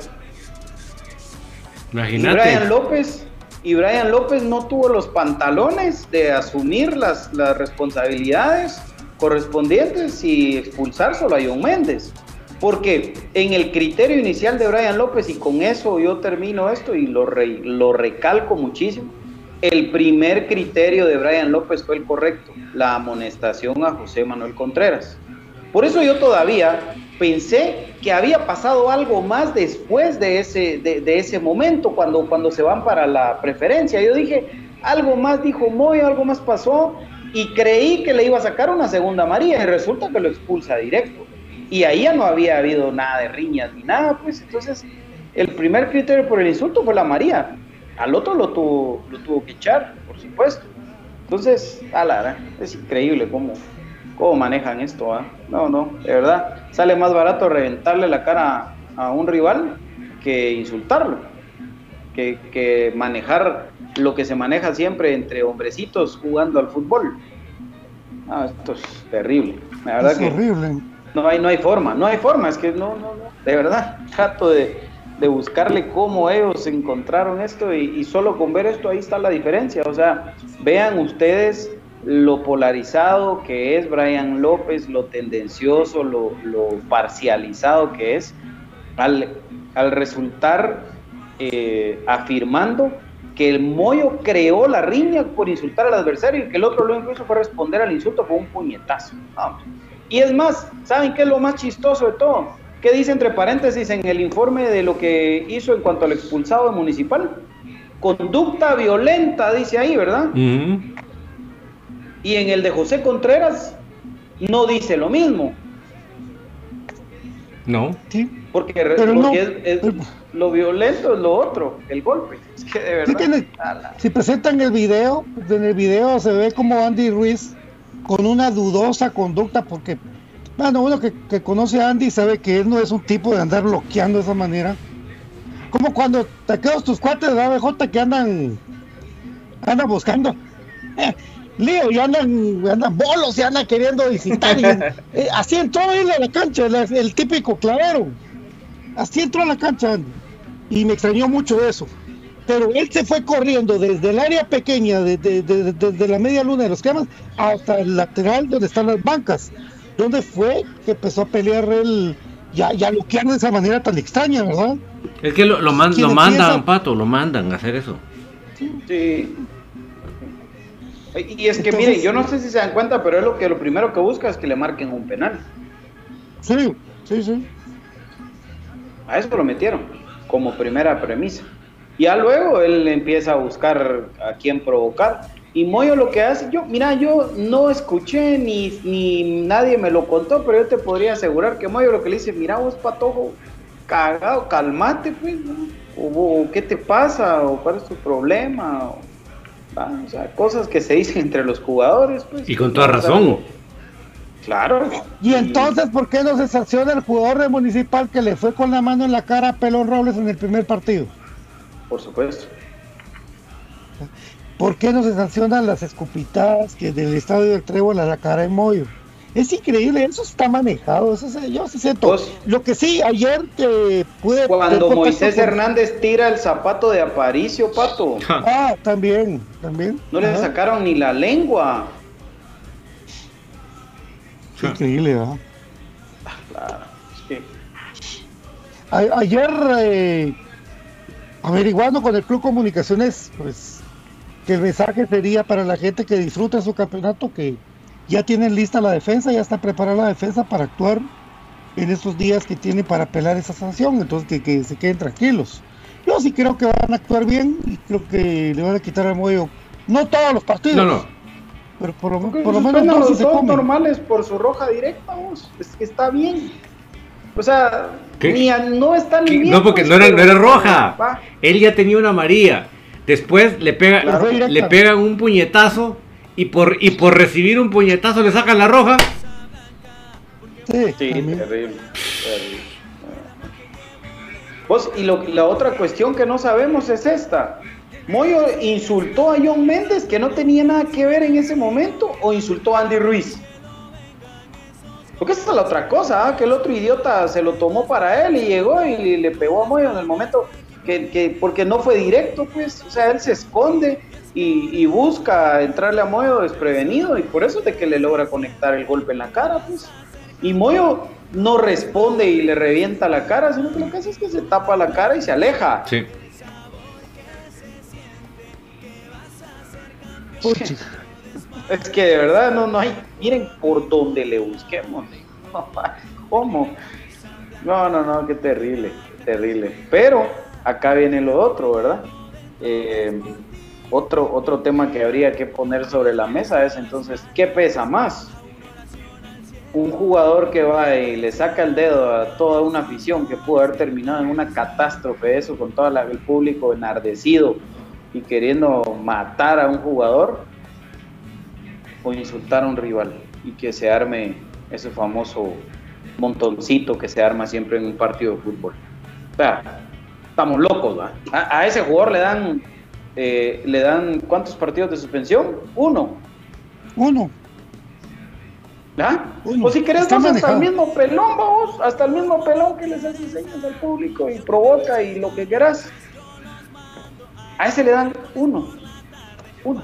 Y 1.91 1.95
Brian 1.95 2.21
Imagínate. 2.21 2.65
López, 2.65 3.25
y 3.63 3.73
Brian 3.73 4.11
López 4.11 4.43
no 4.43 4.67
tuvo 4.67 4.89
los 4.89 5.07
pantalones 5.07 6.09
de 6.11 6.31
asumir 6.31 6.95
las, 6.95 7.33
las 7.33 7.57
responsabilidades 7.57 8.81
correspondientes 9.19 10.23
y 10.23 10.57
expulsar 10.57 11.15
solo 11.15 11.35
a 11.35 11.39
John 11.43 11.61
Méndez. 11.61 12.11
Porque 12.59 13.13
en 13.35 13.53
el 13.53 13.71
criterio 13.71 14.17
inicial 14.17 14.57
de 14.57 14.67
Brian 14.67 14.97
López, 14.97 15.29
y 15.29 15.35
con 15.35 15.61
eso 15.61 15.99
yo 15.99 16.17
termino 16.17 16.69
esto 16.71 16.95
y 16.95 17.05
lo, 17.05 17.25
re- 17.27 17.59
lo 17.63 17.93
recalco 17.93 18.55
muchísimo, 18.55 19.11
el 19.61 19.89
primer 19.89 20.47
criterio 20.47 21.05
de 21.05 21.17
Brian 21.17 21.51
López 21.51 21.83
fue 21.83 21.97
el 21.97 22.03
correcto, 22.03 22.51
la 22.73 22.95
amonestación 22.95 23.83
a 23.83 23.91
José 23.91 24.23
Manuel 24.23 24.53
Contreras. 24.53 25.17
Por 25.73 25.83
eso 25.83 26.01
yo 26.03 26.17
todavía 26.17 26.79
pensé 27.19 27.87
que 28.01 28.11
había 28.11 28.45
pasado 28.45 28.91
algo 28.91 29.21
más 29.21 29.53
después 29.53 30.19
de 30.19 30.39
ese, 30.39 30.77
de, 30.77 31.17
ese 31.17 31.39
momento, 31.39 31.91
cuando, 31.91 32.27
cuando 32.27 32.51
se 32.51 32.61
van 32.61 32.83
para 32.83 33.07
la 33.07 33.41
preferencia. 33.41 34.01
Yo 34.01 34.13
dije, 34.13 34.45
algo 34.83 35.15
más 35.15 35.43
dijo 35.43 35.69
Moy, 35.69 35.99
algo 35.99 36.23
más 36.23 36.39
pasó, 36.39 36.95
y 37.33 37.53
creí 37.53 38.03
que 38.03 38.13
le 38.13 38.25
iba 38.25 38.37
a 38.37 38.41
sacar 38.41 38.69
una 38.69 38.87
segunda 38.87 39.25
María, 39.25 39.61
y 39.61 39.65
resulta 39.65 40.09
que 40.09 40.19
lo 40.19 40.29
expulsa 40.29 40.77
directo. 40.77 41.25
Y 41.69 41.83
ahí 41.83 42.03
ya 42.03 42.13
no 42.13 42.23
había 42.23 42.59
habido 42.59 42.91
nada 42.91 43.21
de 43.21 43.27
riñas 43.29 43.73
ni 43.73 43.83
nada, 43.83 44.19
pues 44.23 44.41
entonces 44.41 44.85
el 45.33 45.49
primer 45.49 45.89
criterio 45.89 46.27
por 46.27 46.39
el 46.39 46.47
insulto 46.47 46.83
fue 46.83 46.93
la 46.93 47.03
María. 47.03 47.57
Al 47.97 48.13
otro 48.15 48.33
lo 48.35 48.49
tuvo, 48.49 49.05
lo 49.09 49.19
tuvo 49.19 49.43
que 49.45 49.51
echar, 49.53 49.95
por 50.07 50.19
supuesto. 50.19 50.65
Entonces, 51.23 51.81
a 51.93 52.05
la 52.05 52.21
gran, 52.21 52.55
es 52.59 52.75
increíble 52.75 53.27
cómo, 53.29 53.53
cómo 54.17 54.35
manejan 54.35 54.79
esto. 54.81 55.13
¿ah? 55.13 55.25
No, 55.49 55.67
no, 55.67 55.89
de 56.03 56.13
verdad. 56.13 56.67
Sale 56.71 56.95
más 56.95 57.13
barato 57.13 57.49
reventarle 57.49 58.07
la 58.07 58.23
cara 58.23 58.75
a 58.95 59.11
un 59.11 59.27
rival 59.27 59.77
que 60.23 60.53
insultarlo. 60.53 61.17
Que, 62.13 62.39
que 62.51 62.93
manejar 62.95 63.67
lo 63.99 64.15
que 64.15 64.25
se 64.25 64.33
maneja 64.35 64.73
siempre 64.73 65.13
entre 65.13 65.43
hombrecitos 65.43 66.17
jugando 66.17 66.59
al 66.59 66.67
fútbol. 66.69 67.17
Ah, 68.29 68.45
esto 68.45 68.73
es 68.73 68.81
terrible. 69.11 69.59
La 69.85 69.95
verdad 69.97 70.11
Es 70.13 70.17
que 70.17 70.27
horrible. 70.27 70.81
no 71.13 71.27
hay, 71.27 71.39
no 71.39 71.47
hay 71.47 71.57
forma, 71.57 71.93
no 71.93 72.05
hay 72.07 72.17
forma, 72.17 72.49
es 72.49 72.57
que 72.57 72.71
no, 72.71 72.95
no, 72.95 73.13
no, 73.15 73.29
de 73.45 73.55
verdad, 73.55 73.99
trato 74.15 74.49
de, 74.49 74.81
de 75.19 75.27
buscarle 75.27 75.89
cómo 75.89 76.29
ellos 76.29 76.67
encontraron 76.67 77.41
esto 77.41 77.73
y, 77.73 77.99
y 77.99 78.03
solo 78.03 78.37
con 78.37 78.53
ver 78.53 78.67
esto 78.67 78.89
ahí 78.89 78.99
está 78.99 79.17
la 79.17 79.29
diferencia, 79.29 79.83
o 79.85 79.93
sea, 79.93 80.35
vean 80.61 80.99
ustedes 80.99 81.71
lo 82.05 82.43
polarizado 82.43 83.43
que 83.43 83.77
es 83.77 83.89
Brian 83.89 84.41
López, 84.41 84.87
lo 84.87 85.05
tendencioso, 85.05 86.03
lo, 86.03 86.31
parcializado 86.87 87.91
que 87.93 88.15
es, 88.15 88.33
al, 88.95 89.29
al 89.75 89.91
resultar 89.91 90.83
eh, 91.39 92.01
afirmando 92.07 92.91
que 93.35 93.49
el 93.49 93.61
Moyo 93.61 94.19
creó 94.23 94.67
la 94.67 94.81
riña 94.81 95.23
por 95.23 95.49
insultar 95.49 95.87
al 95.87 95.93
adversario 95.93 96.45
y 96.45 96.49
que 96.49 96.57
el 96.57 96.63
otro 96.63 96.85
lo 96.85 96.95
incluso 96.95 97.23
fue 97.25 97.35
responder 97.35 97.81
al 97.81 97.91
insulto 97.91 98.25
con 98.25 98.37
un 98.37 98.45
puñetazo. 98.47 99.15
Hombre. 99.35 99.65
Y 100.09 100.19
es 100.19 100.33
más, 100.33 100.71
¿saben 100.85 101.13
qué 101.13 101.23
es 101.23 101.27
lo 101.27 101.39
más 101.39 101.55
chistoso 101.55 102.07
de 102.07 102.13
todo? 102.13 102.47
¿Qué 102.81 102.91
dice 102.93 103.11
entre 103.11 103.31
paréntesis 103.31 103.89
en 103.89 104.05
el 104.05 104.21
informe 104.21 104.69
de 104.69 104.83
lo 104.83 104.97
que 104.97 105.45
hizo 105.49 105.73
en 105.75 105.81
cuanto 105.81 106.05
al 106.05 106.11
expulsado 106.11 106.69
de 106.69 106.75
municipal? 106.75 107.41
Conducta 107.99 108.75
violenta, 108.75 109.53
dice 109.53 109.77
ahí, 109.79 109.95
¿verdad? 109.97 110.27
Y 112.23 112.35
en 112.35 112.49
el 112.49 112.61
de 112.61 112.69
José 112.69 113.01
Contreras 113.01 113.75
no 114.39 114.67
dice 114.67 114.95
lo 114.97 115.09
mismo, 115.09 115.53
No. 117.65 117.95
Sí. 118.09 118.29
porque, 118.51 118.73
porque 118.73 119.13
no, 119.13 119.33
es- 119.33 119.49
es- 119.63 119.79
pero- 119.81 119.93
lo 120.33 120.51
violento 120.51 121.13
es 121.15 121.19
lo 121.19 121.33
otro, 121.33 121.79
el 121.89 122.01
golpe. 122.03 122.37
Es 122.55 122.63
que 122.65 122.79
de 122.79 122.85
Sí 122.85 123.13
verdad. 123.13 123.17
tiene-. 123.17 123.47
Si 123.97 124.09
presentan 124.11 124.61
el 124.61 124.71
video, 124.71 125.25
en 125.49 125.63
el 125.63 125.73
video 125.73 126.19
se 126.19 126.31
ve 126.31 126.51
como 126.51 126.77
Andy 126.85 127.09
Ruiz 127.09 127.55
con 128.05 128.25
una 128.25 128.51
dudosa 128.51 129.09
conducta 129.11 129.63
porque, 129.63 129.97
bueno, 130.57 130.81
uno 130.81 130.99
que, 130.99 131.13
que 131.29 131.41
conoce 131.41 131.81
a 131.81 131.89
Andy 131.89 132.09
sabe 132.11 132.39
que 132.39 132.59
él 132.59 132.69
no 132.69 132.79
es 132.79 132.91
un 132.91 133.01
tipo 133.01 133.33
de 133.33 133.41
andar 133.41 133.63
bloqueando 133.63 134.17
de 134.17 134.23
esa 134.23 134.33
manera. 134.33 134.75
Como 135.69 135.93
cuando 135.93 136.25
te 136.45 136.59
quedas 136.59 136.83
tus 136.83 136.99
cuates 136.99 137.33
de 137.33 137.41
ABJ 137.41 137.89
que 137.91 137.99
andan, 137.99 138.59
andan 139.61 139.87
buscando 139.87 140.35
lío 141.57 141.91
y 141.91 141.99
andan, 141.99 142.67
andan 142.67 142.97
bolos 142.97 143.37
y 143.37 143.41
andan 143.43 143.65
queriendo 143.67 144.09
visitar. 144.09 144.59
y, 144.59 144.63
eh, 145.19 145.27
así 145.33 145.55
entró 145.57 145.81
él 145.91 146.09
a 146.09 146.19
la 146.19 146.31
cancha, 146.31 146.65
el, 146.65 146.75
el 146.75 147.13
típico 147.15 147.57
clavero. 147.57 148.07
Así 148.95 149.21
entró 149.21 149.43
a 149.43 149.45
la 149.45 149.57
cancha 149.57 149.93
Andy. 149.93 150.11
Y 150.69 150.85
me 150.85 150.93
extrañó 150.93 151.27
mucho 151.29 151.63
eso 151.65 151.87
pero 152.47 152.69
él 152.73 152.87
se 152.89 153.03
fue 153.05 153.25
corriendo 153.25 153.77
desde 153.77 154.09
el 154.09 154.19
área 154.19 154.47
pequeña, 154.47 155.01
de- 155.01 155.17
de- 155.17 155.41
de- 155.43 155.63
de- 155.63 155.73
desde 155.73 156.07
la 156.07 156.17
media 156.17 156.45
luna 156.45 156.63
de 156.63 156.69
los 156.69 156.81
cremas, 156.81 157.05
hasta 157.35 157.81
el 157.81 157.97
lateral 157.97 158.47
donde 158.47 158.67
están 158.67 158.87
las 158.87 159.03
bancas, 159.03 159.51
donde 159.97 160.21
fue 160.21 160.63
que 160.85 160.91
empezó 160.91 161.23
a 161.23 161.25
pelear 161.25 161.65
él, 161.71 162.15
ya, 162.53 162.71
ya 162.73 162.91
bloqueando 162.91 163.31
de 163.31 163.37
esa 163.37 163.51
manera 163.51 163.81
tan 163.81 163.97
extraña, 163.97 164.43
¿verdad? 164.43 164.75
Es 165.21 165.33
que 165.33 165.45
lo, 165.45 165.59
lo, 165.61 165.73
man- 165.73 165.93
lo 165.97 166.13
mandan, 166.13 166.63
Pato, 166.65 166.93
lo 166.95 167.05
mandan 167.05 167.51
a 167.51 167.55
hacer 167.55 167.75
eso. 167.75 167.97
Sí. 168.87 169.35
Y 171.15 171.47
es 171.47 171.57
que 171.57 171.69
Entonces- 171.69 171.77
miren, 171.89 172.01
yo 172.01 172.13
no 172.13 172.27
sé 172.27 172.39
si 172.39 172.49
se 172.49 172.59
dan 172.59 172.71
cuenta, 172.71 173.01
pero 173.03 173.17
es 173.17 173.23
lo 173.23 173.37
que 173.37 173.49
lo 173.49 173.57
primero 173.57 173.91
que 173.93 173.99
busca 173.99 174.29
es 174.29 174.37
que 174.37 174.45
le 174.47 174.55
marquen 174.55 174.91
un 174.93 175.07
penal. 175.07 175.39
Sí, 176.41 176.73
sí, 177.05 177.23
sí. 177.23 177.47
A 179.07 179.17
eso 179.17 179.35
lo 179.35 179.43
metieron 179.43 179.81
como 180.27 180.55
primera 180.55 181.01
premisa. 181.01 181.43
Ya 181.97 182.15
luego 182.15 182.61
él 182.61 182.87
empieza 182.87 183.31
a 183.31 183.35
buscar 183.35 184.09
a 184.21 184.33
quién 184.35 184.59
provocar. 184.59 185.21
Y 185.57 185.65
Moyo 185.65 185.95
lo 185.95 186.11
que 186.11 186.21
hace, 186.21 186.49
yo, 186.51 186.65
mira, 186.65 186.93
yo 186.93 187.31
no 187.35 187.71
escuché 187.71 188.37
ni, 188.37 188.79
ni 188.83 189.41
nadie 189.41 189.75
me 189.75 189.89
lo 189.89 190.05
contó, 190.05 190.43
pero 190.43 190.59
yo 190.59 190.67
te 190.67 190.77
podría 190.77 191.13
asegurar 191.13 191.57
que 191.57 191.67
Moyo 191.67 191.91
lo 191.91 192.03
que 192.03 192.09
le 192.09 192.17
dice, 192.17 192.31
mira 192.31 192.59
vos 192.59 192.75
patojo, 192.75 193.31
cagado, 193.87 194.47
calmate 194.49 195.13
pues, 195.13 195.39
¿no? 195.39 195.55
o, 195.99 196.41
o, 196.43 196.51
qué 196.51 196.61
te 196.61 196.77
pasa, 196.77 197.41
o 197.41 197.57
cuál 197.63 197.77
es 197.77 197.85
tu 197.85 197.95
problema, 197.95 198.83
o, 198.83 198.99
o 199.79 200.09
sea, 200.11 200.31
cosas 200.35 200.67
que 200.67 200.79
se 200.79 200.93
dicen 200.93 201.23
entre 201.23 201.43
los 201.43 201.59
jugadores, 201.59 202.23
pues. 202.29 202.47
Y 202.47 202.55
con 202.55 202.71
toda 202.71 202.89
razón. 202.89 203.39
Claro. 204.45 204.87
Y 205.23 205.33
entonces, 205.33 205.89
¿por 205.89 206.07
qué 206.07 206.23
no 206.23 206.37
se 206.37 206.47
sanciona 206.47 206.93
el 206.93 207.01
jugador 207.01 207.39
de 207.39 207.49
Municipal 207.49 208.09
que 208.09 208.21
le 208.21 208.35
fue 208.35 208.53
con 208.53 208.69
la 208.69 208.83
mano 208.83 209.05
en 209.05 209.11
la 209.11 209.23
cara 209.23 209.49
a 209.49 209.53
Pelón 209.53 209.87
Robles 209.87 210.17
en 210.17 210.29
el 210.29 210.37
primer 210.37 210.67
partido? 210.67 211.07
Por 211.89 211.99
supuesto. 211.99 212.45
¿Por 214.57 214.77
qué 214.77 214.91
no 214.91 215.03
se 215.03 215.13
sancionan 215.13 215.67
las 215.67 215.83
escupitadas 215.83 216.75
que 216.75 216.91
del 216.91 217.13
estadio 217.13 217.51
del 217.51 217.63
Trébol 217.63 217.99
a 217.99 218.05
la 218.05 218.17
cara 218.17 218.41
de 218.41 218.47
Moyo? 218.49 218.85
Es 219.35 219.53
increíble, 219.53 220.03
eso 220.03 220.23
está 220.23 220.49
manejado, 220.49 221.13
eso 221.13 221.29
se- 221.29 221.51
yo 221.51 221.67
sí 221.67 221.77
siento. 221.77 222.07
Pues- 222.07 222.27
Lo 222.45 222.63
que 222.63 222.73
sí, 222.73 223.01
ayer 223.03 223.41
te 223.55 224.03
pude... 224.19 224.47
Cuando 224.47 224.89
Moisés 224.89 225.35
con- 225.35 225.43
Hernández 225.43 226.01
tira 226.01 226.27
el 226.29 226.39
zapato 226.39 226.89
de 226.89 227.01
Aparicio, 227.01 227.71
Pato, 227.71 228.17
Ah, 228.29 228.73
también, 228.81 229.41
también. 229.61 229.99
no 230.11 230.19
le 230.19 230.35
sacaron 230.37 230.83
ni 230.83 230.95
la 230.95 231.13
lengua. 231.13 231.85
Increíble, 234.63 235.13
¿verdad? 235.13 235.35
Claro, 236.51 236.79
es 237.13 237.21
que 237.27 237.41
A- 238.89 239.19
ayer, 239.19 239.49
eh, 239.81 240.33
averiguando 241.43 242.01
con 242.01 242.15
el 242.15 242.23
Club 242.23 242.41
Comunicaciones, 242.41 243.31
pues 243.37 243.76
que 244.47 244.53
el 244.53 244.61
mensaje 244.61 245.05
sería 245.07 245.43
para 245.43 245.65
la 245.65 245.75
gente 245.75 246.05
que 246.05 246.15
disfruta 246.17 246.61
su 246.61 246.73
campeonato, 246.73 247.31
que 247.33 247.57
ya 248.07 248.23
tienen 248.23 248.55
lista 248.55 248.79
la 248.79 248.91
defensa, 248.91 249.31
ya 249.33 249.41
está 249.41 249.59
preparada 249.59 249.97
la 250.03 250.07
defensa 250.07 250.45
para 250.45 250.63
actuar 250.63 251.01
en 251.75 251.91
estos 251.91 252.17
días 252.17 252.45
que 252.45 252.55
tiene 252.55 252.83
para 252.85 253.03
apelar 253.03 253.35
esa 253.35 253.51
sanción, 253.51 254.01
entonces 254.01 254.27
que, 254.29 254.41
que 254.41 254.63
se 254.63 254.77
queden 254.77 254.97
tranquilos. 254.97 255.61
Yo 256.05 256.19
sí 256.21 256.31
creo 256.31 256.57
que 256.57 256.65
van 256.65 256.93
a 256.93 256.95
actuar 256.95 257.25
bien 257.25 257.57
y 257.65 257.75
creo 257.75 258.07
que 258.07 258.53
le 258.55 258.61
van 258.61 258.77
a 258.77 258.79
quitar 258.79 259.05
al 259.05 259.15
muelle, 259.15 259.49
no 259.85 260.07
todos 260.07 260.33
los 260.33 260.43
partidos, 260.45 260.77
No, 260.77 260.85
no. 260.85 261.05
pero 261.77 261.91
por 261.93 262.13
lo, 262.13 262.31
por 262.31 262.53
lo 262.53 262.61
menos 262.61 262.85
dos 262.85 263.09
los 263.09 263.17
se 263.17 263.23
dos 263.25 263.43
normales 263.43 263.99
por 263.99 264.23
su 264.23 264.37
roja 264.37 264.69
directa, 264.69 265.13
vos. 265.13 265.51
Es 265.59 265.67
que 265.75 265.83
está 265.83 266.09
bien. 266.09 266.49
O 267.35 267.43
sea, 267.43 267.89
¿Qué? 268.17 268.31
ni 268.31 268.49
a- 268.49 268.59
no 268.59 268.95
están 268.95 269.25
bien. 269.25 269.49
No, 269.51 269.61
porque 269.61 269.81
pues, 269.81 269.89
no 269.89 269.95
era, 270.03 270.09
no 270.15 270.23
era 270.23 270.33
roja. 270.33 270.95
Va. 270.99 271.19
Él 271.41 271.59
ya 271.59 271.75
tenía 271.75 271.97
una 271.97 272.09
amarilla. 272.09 272.67
Después 273.07 273.59
le 273.61 273.73
pega, 273.73 274.01
Claro. 274.01 274.29
Le 274.31 274.63
pegan 274.63 274.97
un 274.99 275.17
puñetazo 275.17 275.97
y 276.35 276.45
por 276.45 276.77
y 276.81 276.91
por 276.91 277.17
recibir 277.17 277.59
un 277.59 277.69
puñetazo 277.71 278.21
le 278.21 278.31
sacan 278.31 278.57
la 278.59 278.67
roja. 278.67 278.97
Sí, 280.69 280.93
terrible. 280.97 281.37
terrible. 281.37 281.77
Vos, 284.67 284.91
y 284.97 285.03
lo- 285.03 285.23
la 285.23 285.45
otra 285.45 285.71
cuestión 285.71 286.13
que 286.13 286.25
no 286.25 286.37
sabemos 286.37 286.89
es 286.89 287.05
esta. 287.05 287.61
Moyo 288.09 288.45
insultó 288.61 289.31
a 289.31 289.37
John 289.43 289.65
Méndez, 289.65 290.03
que 290.05 290.19
no 290.19 290.29
tenía 290.31 290.63
nada 290.65 290.85
que 290.85 291.05
ver 291.05 291.23
en 291.23 291.37
ese 291.37 291.55
momento, 291.55 292.11
o 292.21 292.33
insultó 292.33 292.75
a 292.75 292.81
Andy 292.81 292.99
Ruiz. 292.99 293.37
Porque 295.17 295.31
esa 295.33 295.49
es 295.49 295.55
la 295.55 295.61
otra 295.63 295.87
cosa, 295.87 296.27
¿ah? 296.27 296.35
que 296.37 296.43
el 296.43 296.51
otro 296.51 296.71
idiota 296.71 297.27
se 297.27 297.41
lo 297.41 297.53
tomó 297.53 297.87
para 297.87 298.27
él 298.27 298.35
y 298.35 298.41
llegó 298.41 298.85
y 298.85 299.17
le 299.17 299.31
pegó 299.31 299.63
a 299.63 299.67
Moyo 299.67 299.89
en 299.91 299.97
el 299.97 300.05
momento 300.05 300.47
que, 300.87 301.09
que- 301.09 301.37
porque 301.39 301.65
no 301.65 301.77
fue 301.79 301.95
directo, 301.97 302.45
pues, 302.45 302.81
o 302.87 302.89
sea, 302.89 303.11
él 303.11 303.19
se 303.19 303.33
esconde 303.33 303.99
y, 304.33 304.69
y 304.81 304.85
busca 304.87 305.61
entrarle 305.61 306.01
a 306.01 306.05
Moyo 306.05 306.39
desprevenido 306.39 307.17
y 307.17 307.23
por 307.23 307.43
eso 307.43 307.59
es 307.59 307.65
de 307.65 307.75
que 307.75 307.85
le 307.85 307.99
logra 307.99 308.25
conectar 308.27 308.73
el 308.73 308.85
golpe 308.85 309.11
en 309.11 309.19
la 309.19 309.27
cara, 309.31 309.59
pues. 309.67 309.87
Y 310.41 310.53
Moyo 310.53 311.07
no 311.33 311.57
responde 311.57 312.25
y 312.25 312.41
le 312.41 312.55
revienta 312.55 313.09
la 313.09 313.25
cara, 313.27 313.53
sino 313.53 313.71
que 313.71 313.79
lo 313.79 313.91
que 313.91 313.97
hace 313.97 314.09
es 314.11 314.17
que 314.17 314.29
se 314.29 314.41
tapa 314.41 314.75
la 314.77 314.87
cara 314.91 315.15
y 315.17 315.21
se 315.21 315.31
aleja. 315.31 315.83
Sí. 315.85 316.05
Es 321.69 321.89
que 321.89 322.01
de 322.05 322.17
verdad 322.17 322.51
no, 322.51 322.65
no 322.65 322.79
hay, 322.79 322.95
miren 323.19 323.49
por 323.59 323.89
donde 323.89 324.23
le 324.23 324.39
busquemos. 324.39 325.05
¿Cómo? 326.29 326.73
No, 327.65 327.89
no, 327.89 328.03
no, 328.03 328.25
qué 328.25 328.35
terrible, 328.35 328.91
qué 329.19 329.25
terrible. 329.25 329.75
Pero 329.91 330.27
acá 330.67 330.93
viene 330.93 331.21
lo 331.21 331.39
otro, 331.39 331.73
¿verdad? 331.73 332.03
Eh, 332.61 333.21
otro, 333.89 334.29
otro 334.33 334.59
tema 334.59 334.91
que 334.91 335.03
habría 335.03 335.31
que 335.31 335.45
poner 335.45 335.85
sobre 335.85 336.13
la 336.13 336.27
mesa 336.27 336.65
es 336.65 336.75
entonces, 336.75 337.25
¿qué 337.33 337.47
pesa 337.47 337.85
más? 337.85 338.29
Un 339.73 339.91
jugador 339.91 340.51
que 340.51 340.63
va 340.63 340.95
y 340.95 341.15
le 341.15 341.31
saca 341.31 341.63
el 341.63 341.73
dedo 341.73 342.13
a 342.13 342.37
toda 342.37 342.61
una 342.61 342.79
afición 342.79 343.27
que 343.27 343.37
pudo 343.37 343.59
haber 343.61 343.77
terminado 343.77 344.21
en 344.21 344.29
una 344.29 344.49
catástrofe, 344.49 345.37
eso 345.37 345.57
con 345.57 345.71
todo 345.71 345.87
el 345.87 346.17
público 346.19 346.73
enardecido 346.73 347.55
y 348.13 348.21
queriendo 348.21 348.81
matar 349.01 349.59
a 349.59 349.67
un 349.67 349.77
jugador, 349.77 350.41
o 352.03 352.13
insultar 352.13 352.63
a 352.63 352.67
un 352.67 352.75
rival 352.75 353.13
y 353.43 353.51
que 353.51 353.71
se 353.71 353.89
arme 353.89 354.35
ese 354.71 354.89
famoso 354.89 355.53
montoncito 356.17 356.97
que 356.97 357.07
se 357.07 357.23
arma 357.23 357.47
siempre 357.47 357.77
en 357.77 357.85
un 357.85 357.97
partido 357.97 358.35
de 358.35 358.41
fútbol. 358.41 358.73
O 359.33 359.35
sea, 359.35 359.86
estamos 360.37 360.59
locos, 360.59 360.99
¿va? 360.99 361.11
A, 361.31 361.57
a 361.59 361.65
ese 361.65 361.81
jugador 361.81 362.11
le 362.11 362.19
dan, 362.19 362.61
eh, 363.15 363.63
le 363.65 363.79
dan 363.79 364.19
¿cuántos 364.19 364.55
partidos 364.55 364.91
de 364.91 364.97
suspensión? 364.97 365.61
Uno. 365.75 366.15
Uno. 366.95 367.31
¿Ah? 368.99 369.25
Uno. 369.43 369.65
O 369.65 369.71
si 369.71 369.83
querés 369.83 370.07
vos 370.09 370.23
hasta 370.25 370.53
el 370.53 370.59
mismo 370.59 370.93
pelón, 370.93 371.37
vos, 371.37 371.79
hasta 371.81 372.05
el 372.05 372.11
mismo 372.11 372.43
pelón 372.43 372.77
que 372.77 372.85
les 372.85 373.03
hace 373.03 373.27
señas 373.29 373.63
al 373.63 373.73
público 373.75 374.29
y 374.29 374.37
provoca 374.39 375.01
y 375.01 375.19
lo 375.19 375.33
que 375.33 375.47
quieras. 375.47 375.89
A 377.57 377.67
ese 377.69 377.83
le 377.83 377.91
dan 377.91 378.13
uno. 378.35 378.67
Uno. 379.63 379.83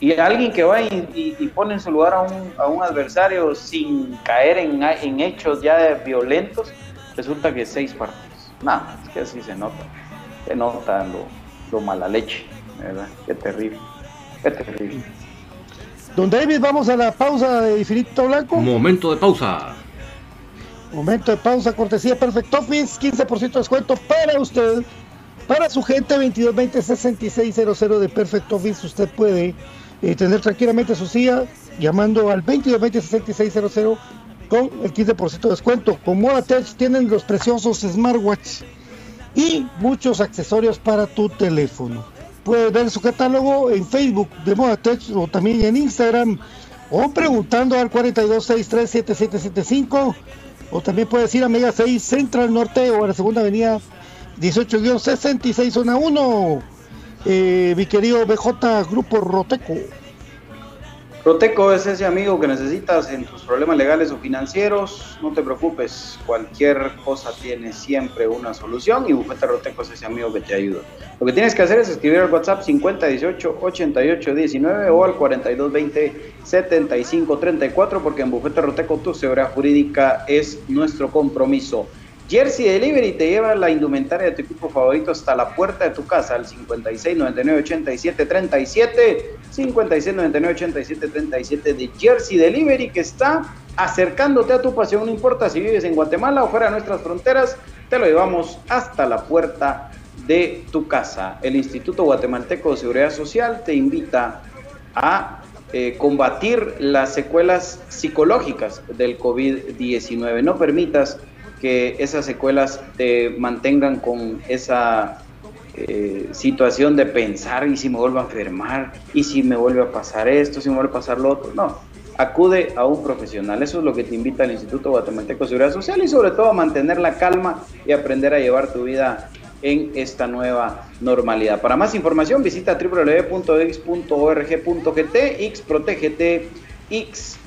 Y 0.00 0.12
a 0.12 0.26
alguien 0.26 0.52
que 0.52 0.64
va 0.64 0.82
y, 0.82 1.08
y- 1.14 1.36
y 1.38 1.48
pone 1.48 1.72
en 1.74 1.80
su 1.80 1.90
lugar 1.90 2.12
a 2.12 2.20
un, 2.20 2.52
a 2.58 2.66
un 2.66 2.82
adversario 2.82 3.54
sin 3.54 4.16
caer 4.22 4.58
en, 4.58 4.82
en 4.82 5.20
hechos 5.20 5.62
ya 5.62 5.94
violentos, 6.04 6.70
resulta 7.16 7.54
que 7.54 7.64
seis 7.64 7.94
partidos. 7.94 8.33
No, 8.64 8.80
es 9.04 9.10
que 9.10 9.20
así 9.20 9.42
se 9.42 9.54
nota. 9.54 9.84
Se 10.46 10.56
nota 10.56 11.04
lo, 11.04 11.26
lo 11.70 11.80
mala 11.80 12.08
leche, 12.08 12.46
¿verdad? 12.80 13.06
Qué 13.26 13.34
terrible. 13.34 13.78
Qué 14.42 14.50
terrible. 14.50 15.04
Don 16.16 16.30
David, 16.30 16.60
vamos 16.60 16.88
a 16.88 16.96
la 16.96 17.12
pausa 17.12 17.60
de 17.60 17.78
Infinito 17.80 18.26
Blanco. 18.26 18.56
Momento 18.56 19.10
de 19.10 19.18
pausa. 19.18 19.74
Momento 20.92 21.32
de 21.32 21.36
pausa, 21.36 21.72
cortesía 21.74 22.18
Perfect 22.18 22.54
Office, 22.54 23.00
15% 23.00 23.52
de 23.52 23.58
descuento 23.58 23.96
para 23.96 24.40
usted, 24.40 24.84
para 25.48 25.68
su 25.68 25.82
gente 25.82 26.16
2220-6600 26.16 27.98
de 27.98 28.08
Perfect 28.08 28.52
Office. 28.52 28.86
Usted 28.86 29.08
puede 29.10 29.54
eh, 30.02 30.14
tener 30.14 30.40
tranquilamente 30.40 30.94
su 30.94 31.06
silla 31.06 31.44
llamando 31.80 32.30
al 32.30 32.44
2220-6600 32.44 33.98
con 34.48 34.70
el 34.82 34.92
15% 34.92 35.40
de 35.40 35.50
descuento. 35.50 35.98
Con 36.04 36.20
Modatech 36.20 36.66
tienen 36.76 37.08
los 37.08 37.22
preciosos 37.24 37.80
smartwatch 37.80 38.62
y 39.34 39.66
muchos 39.80 40.20
accesorios 40.20 40.78
para 40.78 41.06
tu 41.06 41.28
teléfono. 41.28 42.04
Puedes 42.44 42.72
ver 42.72 42.90
su 42.90 43.00
catálogo 43.00 43.70
en 43.70 43.84
Facebook 43.86 44.28
de 44.44 44.54
Modatech 44.54 45.00
o 45.14 45.26
también 45.26 45.64
en 45.64 45.76
Instagram 45.76 46.38
o 46.90 47.10
preguntando 47.10 47.78
al 47.78 47.90
42637775 47.90 50.14
o 50.70 50.80
también 50.80 51.08
puedes 51.08 51.34
ir 51.34 51.44
a 51.44 51.48
Mega 51.48 51.72
6 51.72 52.02
Central 52.02 52.52
Norte 52.52 52.90
o 52.90 53.04
a 53.04 53.08
la 53.08 53.14
segunda 53.14 53.40
avenida 53.40 53.80
18-66 54.40 55.70
zona 55.70 55.96
1. 55.96 56.62
Eh, 57.26 57.74
mi 57.76 57.86
querido 57.86 58.26
BJ 58.26 58.84
Grupo 58.90 59.20
Roteco. 59.20 59.74
Proteco 61.24 61.72
es 61.72 61.86
ese 61.86 62.04
amigo 62.04 62.38
que 62.38 62.46
necesitas 62.46 63.10
en 63.10 63.24
tus 63.24 63.40
problemas 63.44 63.78
legales 63.78 64.10
o 64.10 64.18
financieros. 64.18 65.16
No 65.22 65.32
te 65.32 65.42
preocupes, 65.42 66.18
cualquier 66.26 66.96
cosa 67.02 67.32
tiene 67.40 67.72
siempre 67.72 68.28
una 68.28 68.52
solución 68.52 69.06
y 69.08 69.14
Bufete 69.14 69.46
Roteco 69.46 69.80
es 69.80 69.92
ese 69.92 70.04
amigo 70.04 70.30
que 70.34 70.42
te 70.42 70.52
ayuda. 70.52 70.80
Lo 71.18 71.24
que 71.24 71.32
tienes 71.32 71.54
que 71.54 71.62
hacer 71.62 71.78
es 71.78 71.88
escribir 71.88 72.18
al 72.18 72.30
WhatsApp 72.30 72.60
5018-8819 72.60 74.90
o 74.90 75.02
al 75.02 75.14
4220-7534 75.14 78.02
porque 78.02 78.20
en 78.20 78.30
Bufete 78.30 78.60
Roteco 78.60 78.98
tu 78.98 79.14
seguridad 79.14 79.50
jurídica 79.54 80.26
es 80.28 80.58
nuestro 80.68 81.10
compromiso. 81.10 81.88
Jersey 82.34 82.66
Delivery 82.66 83.12
te 83.12 83.28
lleva 83.28 83.54
la 83.54 83.70
indumentaria 83.70 84.26
de 84.26 84.32
tu 84.32 84.42
equipo 84.42 84.68
favorito 84.68 85.12
hasta 85.12 85.36
la 85.36 85.54
puerta 85.54 85.84
de 85.84 85.90
tu 85.90 86.04
casa 86.04 86.34
al 86.34 86.44
56 86.44 87.16
99 87.16 87.60
87 87.60 88.26
37 88.26 89.36
56 89.52 90.16
99 90.16 90.54
87 90.54 91.08
37 91.10 91.74
de 91.74 91.90
Jersey 91.96 92.36
Delivery 92.36 92.90
que 92.90 92.98
está 92.98 93.54
acercándote 93.76 94.52
a 94.52 94.60
tu 94.60 94.74
pasión. 94.74 95.06
No 95.06 95.12
importa 95.12 95.48
si 95.48 95.60
vives 95.60 95.84
en 95.84 95.94
Guatemala 95.94 96.42
o 96.42 96.48
fuera 96.48 96.66
de 96.66 96.72
nuestras 96.72 97.02
fronteras 97.02 97.56
te 97.88 98.00
lo 98.00 98.06
llevamos 98.06 98.58
hasta 98.68 99.06
la 99.06 99.22
puerta 99.22 99.92
de 100.26 100.64
tu 100.72 100.88
casa. 100.88 101.38
El 101.40 101.54
Instituto 101.54 102.02
Guatemalteco 102.02 102.72
de 102.72 102.78
Seguridad 102.78 103.12
Social 103.12 103.62
te 103.64 103.74
invita 103.74 104.42
a 104.96 105.40
eh, 105.72 105.94
combatir 105.98 106.74
las 106.80 107.14
secuelas 107.14 107.78
psicológicas 107.90 108.82
del 108.88 109.18
COVID-19 109.18 110.42
no 110.42 110.58
permitas 110.58 111.20
que 111.64 111.96
esas 111.98 112.26
secuelas 112.26 112.78
te 112.98 113.30
mantengan 113.30 113.98
con 114.00 114.42
esa 114.50 115.22
eh, 115.74 116.28
situación 116.32 116.94
de 116.94 117.06
pensar 117.06 117.66
y 117.66 117.78
si 117.78 117.88
me 117.88 117.96
vuelvo 117.96 118.18
a 118.18 118.24
enfermar 118.24 118.92
y 119.14 119.24
si 119.24 119.42
me 119.42 119.56
vuelve 119.56 119.80
a 119.80 119.90
pasar 119.90 120.28
esto, 120.28 120.60
si 120.60 120.68
me 120.68 120.74
vuelve 120.74 120.90
a 120.90 120.92
pasar 120.92 121.18
lo 121.18 121.30
otro. 121.30 121.54
No, 121.54 121.78
acude 122.18 122.74
a 122.76 122.84
un 122.84 123.02
profesional. 123.02 123.62
Eso 123.62 123.78
es 123.78 123.84
lo 123.84 123.94
que 123.94 124.04
te 124.04 124.14
invita 124.14 124.44
el 124.44 124.50
Instituto 124.50 124.90
Guatemalteco 124.90 125.44
de 125.44 125.48
Seguridad 125.48 125.72
Social 125.72 126.02
y 126.02 126.08
sobre 126.08 126.32
todo 126.32 126.50
a 126.50 126.52
mantener 126.52 127.00
la 127.00 127.14
calma 127.14 127.64
y 127.86 127.92
aprender 127.92 128.34
a 128.34 128.40
llevar 128.40 128.70
tu 128.70 128.84
vida 128.84 129.30
en 129.62 129.92
esta 129.94 130.26
nueva 130.26 130.86
normalidad. 131.00 131.62
Para 131.62 131.78
más 131.78 131.94
información 131.94 132.42
visita 132.42 132.76
www.x.org.gt, 132.78 133.86
X 135.16 135.62
protégete, 135.62 136.50
X 136.90 137.38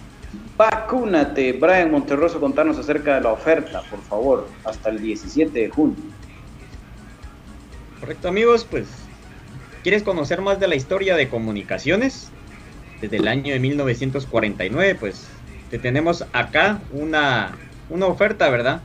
vacúnate. 0.57 1.53
Brian 1.53 1.91
Monterroso, 1.91 2.39
contanos 2.39 2.77
acerca 2.77 3.15
de 3.15 3.21
la 3.21 3.31
oferta, 3.31 3.83
por 3.89 4.01
favor, 4.01 4.49
hasta 4.65 4.89
el 4.89 5.01
17 5.01 5.57
de 5.57 5.69
junio. 5.69 6.03
Correcto 7.99 8.27
amigos, 8.27 8.65
pues 8.69 8.87
¿quieres 9.83 10.03
conocer 10.03 10.41
más 10.41 10.59
de 10.59 10.67
la 10.67 10.75
historia 10.75 11.15
de 11.15 11.29
comunicaciones? 11.29 12.31
Desde 13.01 13.17
el 13.17 13.27
año 13.27 13.53
de 13.53 13.59
1949, 13.59 14.95
pues 14.95 15.27
te 15.69 15.77
tenemos 15.77 16.25
acá 16.33 16.81
una, 16.91 17.55
una 17.89 18.07
oferta, 18.07 18.49
¿verdad? 18.49 18.81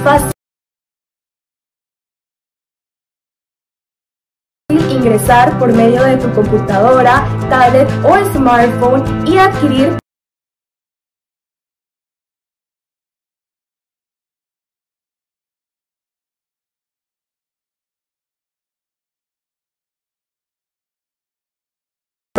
Fácil 0.00 0.30
ingresar 4.90 5.58
por 5.58 5.72
medio 5.72 6.02
de 6.02 6.16
tu 6.16 6.32
computadora, 6.34 7.24
tablet 7.50 7.88
o 8.04 8.16
smartphone 8.32 9.28
y 9.28 9.38
adquirir 9.38 10.03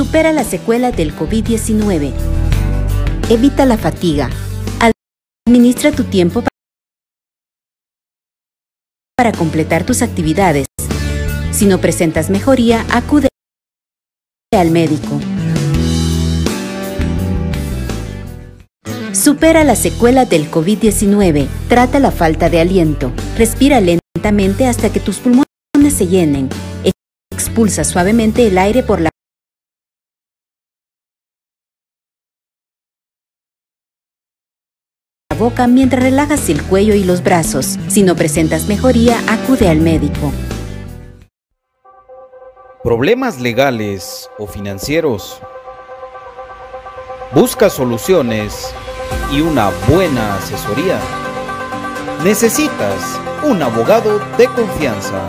Supera 0.00 0.32
la 0.32 0.44
secuela 0.44 0.92
del 0.92 1.14
COVID-19. 1.14 2.14
Evita 3.28 3.66
la 3.66 3.76
fatiga. 3.76 4.30
Administra 5.46 5.92
tu 5.92 6.04
tiempo 6.04 6.42
para 9.14 9.32
completar 9.32 9.84
tus 9.84 10.00
actividades. 10.00 10.68
Si 11.52 11.66
no 11.66 11.82
presentas 11.82 12.30
mejoría, 12.30 12.86
acude 12.90 13.28
al 14.54 14.70
médico. 14.70 15.20
Supera 19.12 19.64
la 19.64 19.76
secuela 19.76 20.24
del 20.24 20.50
COVID-19. 20.50 21.46
Trata 21.68 22.00
la 22.00 22.10
falta 22.10 22.48
de 22.48 22.58
aliento. 22.58 23.12
Respira 23.36 23.82
lentamente 23.82 24.66
hasta 24.66 24.90
que 24.90 25.00
tus 25.00 25.18
pulmones 25.18 25.44
se 25.92 26.06
llenen. 26.06 26.48
Expulsa 27.30 27.84
suavemente 27.84 28.46
el 28.46 28.56
aire 28.56 28.82
por 28.82 29.02
la 29.02 29.10
boca 35.40 35.66
mientras 35.66 36.02
relajas 36.02 36.50
el 36.50 36.62
cuello 36.62 36.94
y 36.94 37.02
los 37.02 37.24
brazos. 37.24 37.78
Si 37.88 38.02
no 38.04 38.14
presentas 38.14 38.68
mejoría, 38.68 39.18
acude 39.26 39.68
al 39.68 39.80
médico. 39.80 40.32
¿Problemas 42.84 43.40
legales 43.40 44.30
o 44.38 44.46
financieros? 44.46 45.40
¿Busca 47.34 47.70
soluciones 47.70 48.72
y 49.32 49.40
una 49.40 49.70
buena 49.88 50.36
asesoría? 50.36 50.98
Necesitas 52.22 53.18
un 53.42 53.62
abogado 53.62 54.20
de 54.36 54.46
confianza. 54.46 55.20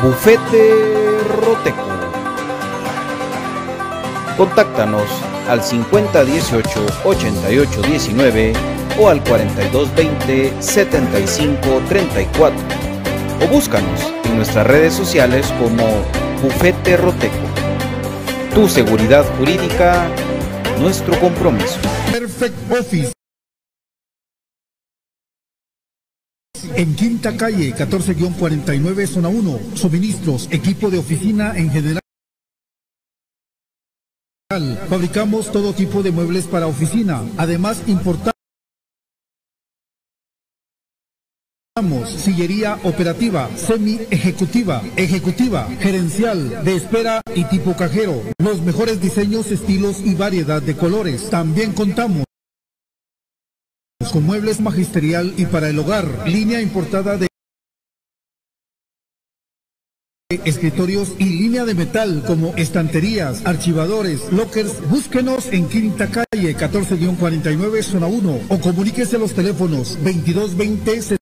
Bufete 0.00 0.70
Roteco. 1.40 1.88
Contáctanos 4.36 5.31
al 5.48 5.62
5018 5.62 6.86
8819 7.04 8.52
o 9.00 9.08
al 9.08 9.22
4220 9.24 10.52
7534 10.60 12.58
o 13.42 13.46
búscanos 13.48 14.12
en 14.24 14.36
nuestras 14.36 14.66
redes 14.66 14.94
sociales 14.94 15.46
como 15.58 15.84
Bufete 16.42 16.96
Roteco. 16.96 17.34
Tu 18.54 18.68
seguridad 18.68 19.24
jurídica, 19.38 20.06
nuestro 20.78 21.18
compromiso. 21.20 21.78
Perfect 22.12 22.54
Office. 22.70 23.12
En 26.76 26.94
Quinta 26.94 27.36
Calle, 27.36 27.74
14-49, 27.74 29.06
zona 29.06 29.28
1. 29.28 29.60
Suministros, 29.74 30.48
equipo 30.50 30.90
de 30.90 30.98
oficina 30.98 31.56
en 31.56 31.70
general. 31.70 32.01
Fabricamos 34.60 35.50
todo 35.50 35.72
tipo 35.72 36.02
de 36.02 36.10
muebles 36.10 36.46
para 36.46 36.66
oficina. 36.66 37.22
Además, 37.38 37.82
importamos 37.86 38.34
sillería 42.06 42.78
operativa, 42.84 43.48
semi-ejecutiva, 43.56 44.82
ejecutiva, 44.96 45.66
gerencial, 45.80 46.64
de 46.64 46.76
espera 46.76 47.22
y 47.34 47.44
tipo 47.44 47.74
cajero. 47.74 48.22
Los 48.38 48.60
mejores 48.60 49.00
diseños, 49.00 49.50
estilos 49.50 50.00
y 50.04 50.14
variedad 50.14 50.60
de 50.60 50.76
colores. 50.76 51.30
También 51.30 51.72
contamos 51.72 52.24
con 54.12 54.24
muebles 54.24 54.60
magisterial 54.60 55.32
y 55.38 55.46
para 55.46 55.70
el 55.70 55.78
hogar. 55.78 56.28
Línea 56.28 56.60
importada 56.60 57.16
de 57.16 57.31
escritorios 60.44 61.12
y 61.18 61.24
línea 61.24 61.64
de 61.64 61.74
metal 61.74 62.22
como 62.26 62.54
estanterías, 62.56 63.42
archivadores, 63.44 64.32
lockers. 64.32 64.72
Búsquenos 64.88 65.46
en 65.52 65.68
Quinta 65.68 66.08
Calle 66.08 66.56
14-49 66.56 67.82
zona 67.82 68.06
1 68.06 68.40
o 68.48 68.60
comuníquese 68.60 69.16
a 69.16 69.18
los 69.18 69.32
teléfonos 69.32 69.98
2220 70.02 71.21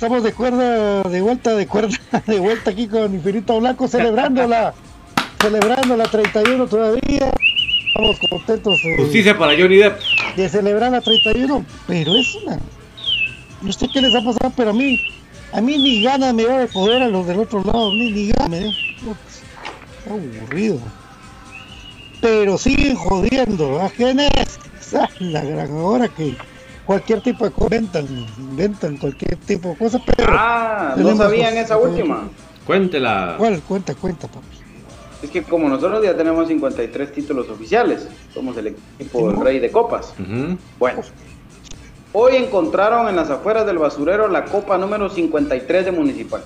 Estamos 0.00 0.22
de 0.22 0.32
cuerda, 0.32 1.02
de 1.02 1.20
vuelta, 1.20 1.54
de 1.54 1.66
cuerda, 1.66 1.94
de 2.26 2.40
vuelta 2.40 2.70
aquí 2.70 2.88
con 2.88 3.14
Infinito 3.14 3.60
Blanco, 3.60 3.86
celebrándola, 3.86 4.72
celebrándola 5.42 6.04
31 6.04 6.66
todavía. 6.68 7.30
Estamos 7.86 8.18
contentos. 8.30 8.80
eh. 8.82 8.96
Justicia 8.96 9.36
para 9.36 9.52
Johnny 9.52 9.76
Depp. 9.76 10.00
de 10.36 10.48
celebrar 10.48 10.90
la 10.92 11.02
31, 11.02 11.66
pero 11.86 12.16
es 12.16 12.34
una. 12.36 12.58
No 13.60 13.70
sé 13.74 13.88
qué 13.92 14.00
les 14.00 14.14
ha 14.14 14.24
pasado, 14.24 14.50
pero 14.56 14.70
a 14.70 14.72
mí, 14.72 14.98
a 15.52 15.60
mí 15.60 15.76
ni 15.76 16.02
gana 16.02 16.32
me 16.32 16.44
da 16.44 16.60
de 16.60 16.68
poder 16.68 17.02
a 17.02 17.08
los 17.08 17.26
del 17.26 17.40
otro 17.40 17.62
lado, 17.62 17.92
ni, 17.92 18.10
ni 18.10 18.28
gana 18.28 18.48
me 18.48 18.60
da. 18.60 18.68
Está 18.70 20.14
aburrido. 20.14 20.78
Pero 22.22 22.56
siguen 22.56 22.96
jodiendo, 22.96 23.82
¿a 23.82 23.90
quién 23.90 24.20
es? 24.20 24.58
Ah, 24.94 25.06
La 25.20 25.44
gran 25.44 25.70
ahora 25.72 26.08
que 26.08 26.38
cualquier 26.86 27.20
tipo 27.22 27.44
de 27.44 27.50
cosa 27.52 27.76
inventan, 27.76 28.06
inventan 28.38 28.96
cualquier 28.96 29.36
tipo 29.36 29.70
de 29.70 29.76
cosa, 29.76 30.00
pero. 30.16 30.32
Ah, 30.36 30.94
no 30.96 31.16
sabían 31.16 31.50
cosas 31.54 31.64
esa 31.64 31.78
que- 31.78 31.84
última. 31.86 32.28
Cuéntela. 32.66 33.34
¿Cuál? 33.38 33.60
Cuenta, 33.62 33.94
cuenta, 33.94 34.28
papi. 34.28 34.46
Es 35.22 35.30
que 35.30 35.42
como 35.42 35.68
nosotros 35.68 36.02
ya 36.02 36.16
tenemos 36.16 36.48
53 36.48 37.12
títulos 37.12 37.48
oficiales, 37.50 38.08
somos 38.32 38.56
el 38.56 38.68
equipo 38.98 39.28
del 39.30 39.40
rey 39.40 39.58
de 39.58 39.70
copas. 39.70 40.14
Bueno, 40.78 41.02
hoy 42.12 42.36
encontraron 42.36 43.08
en 43.08 43.16
las 43.16 43.28
afueras 43.28 43.66
del 43.66 43.78
basurero 43.78 44.28
la 44.28 44.46
copa 44.46 44.78
número 44.78 45.10
53 45.10 45.84
de 45.84 45.92
Municipal. 45.92 46.42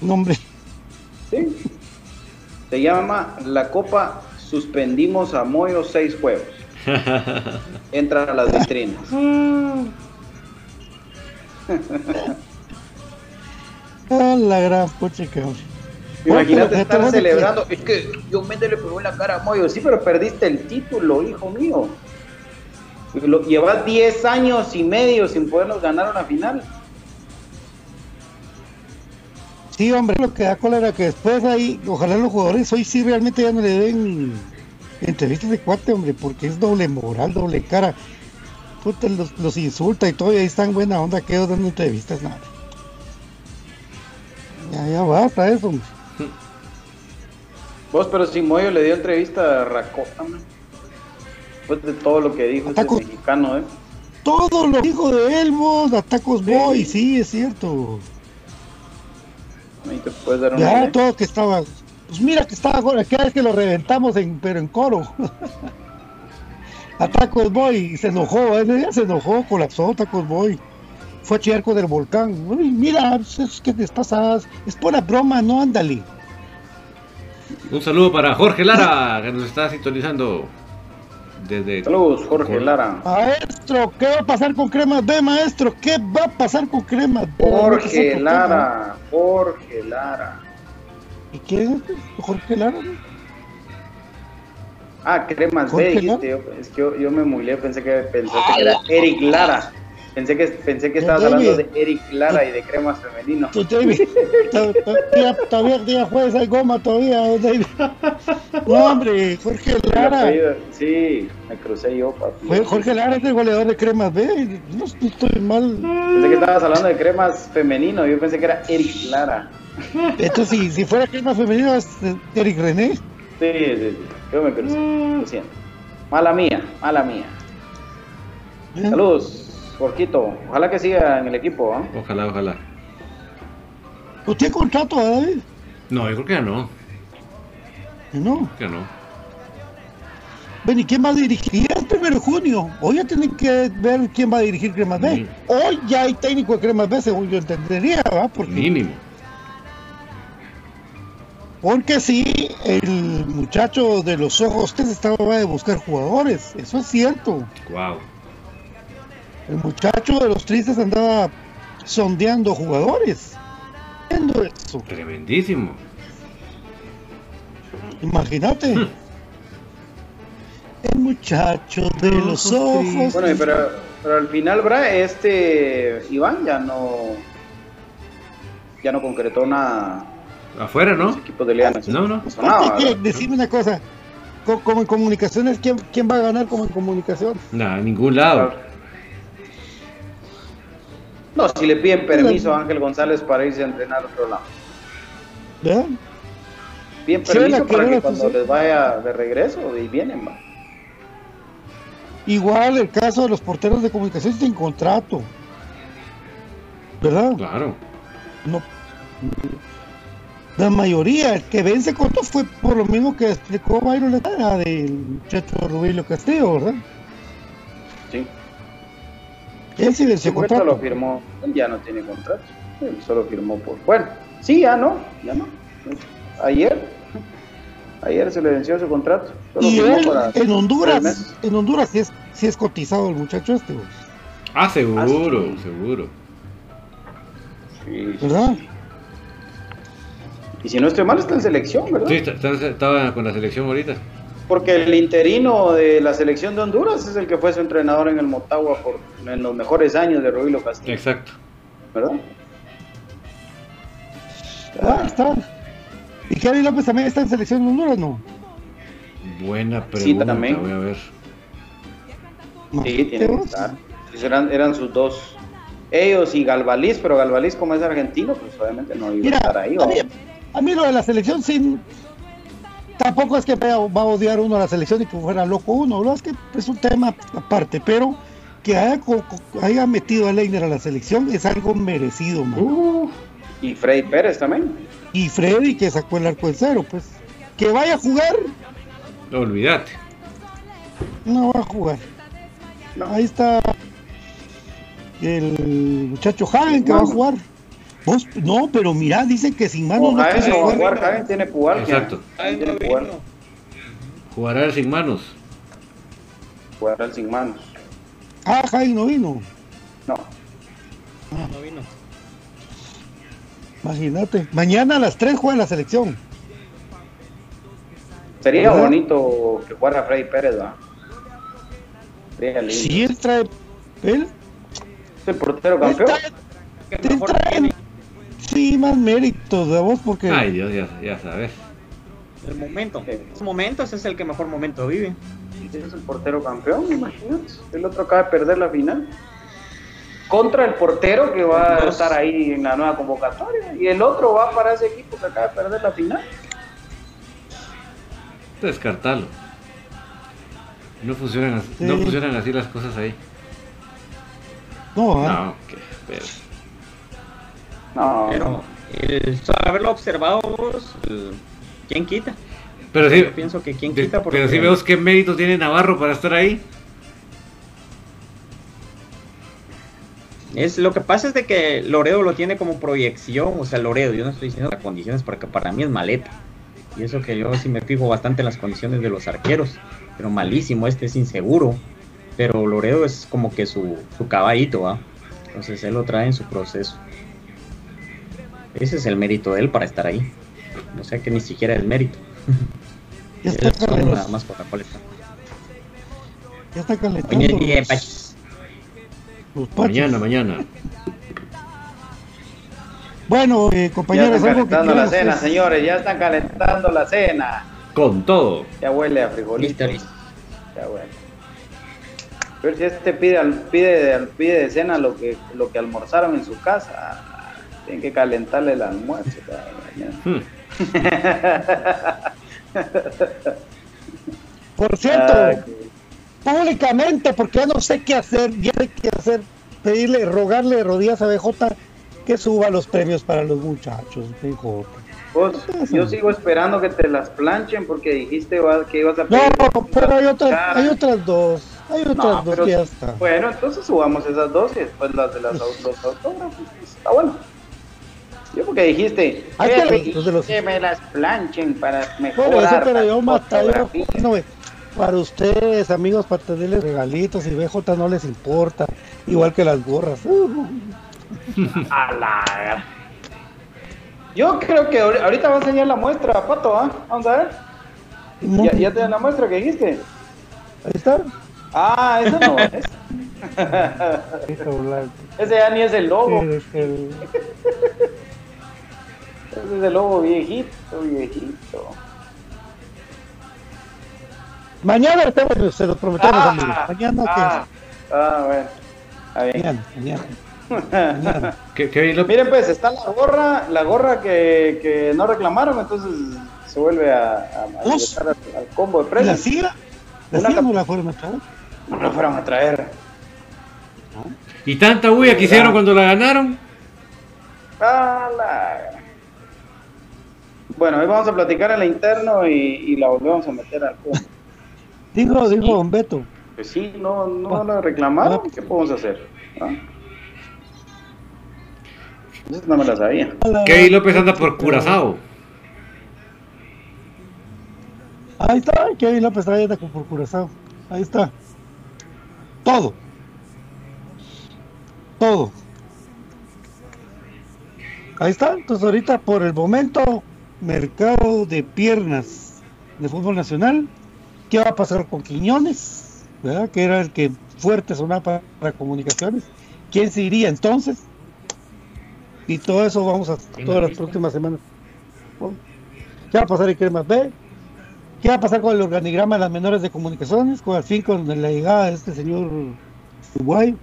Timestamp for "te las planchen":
436.90-437.86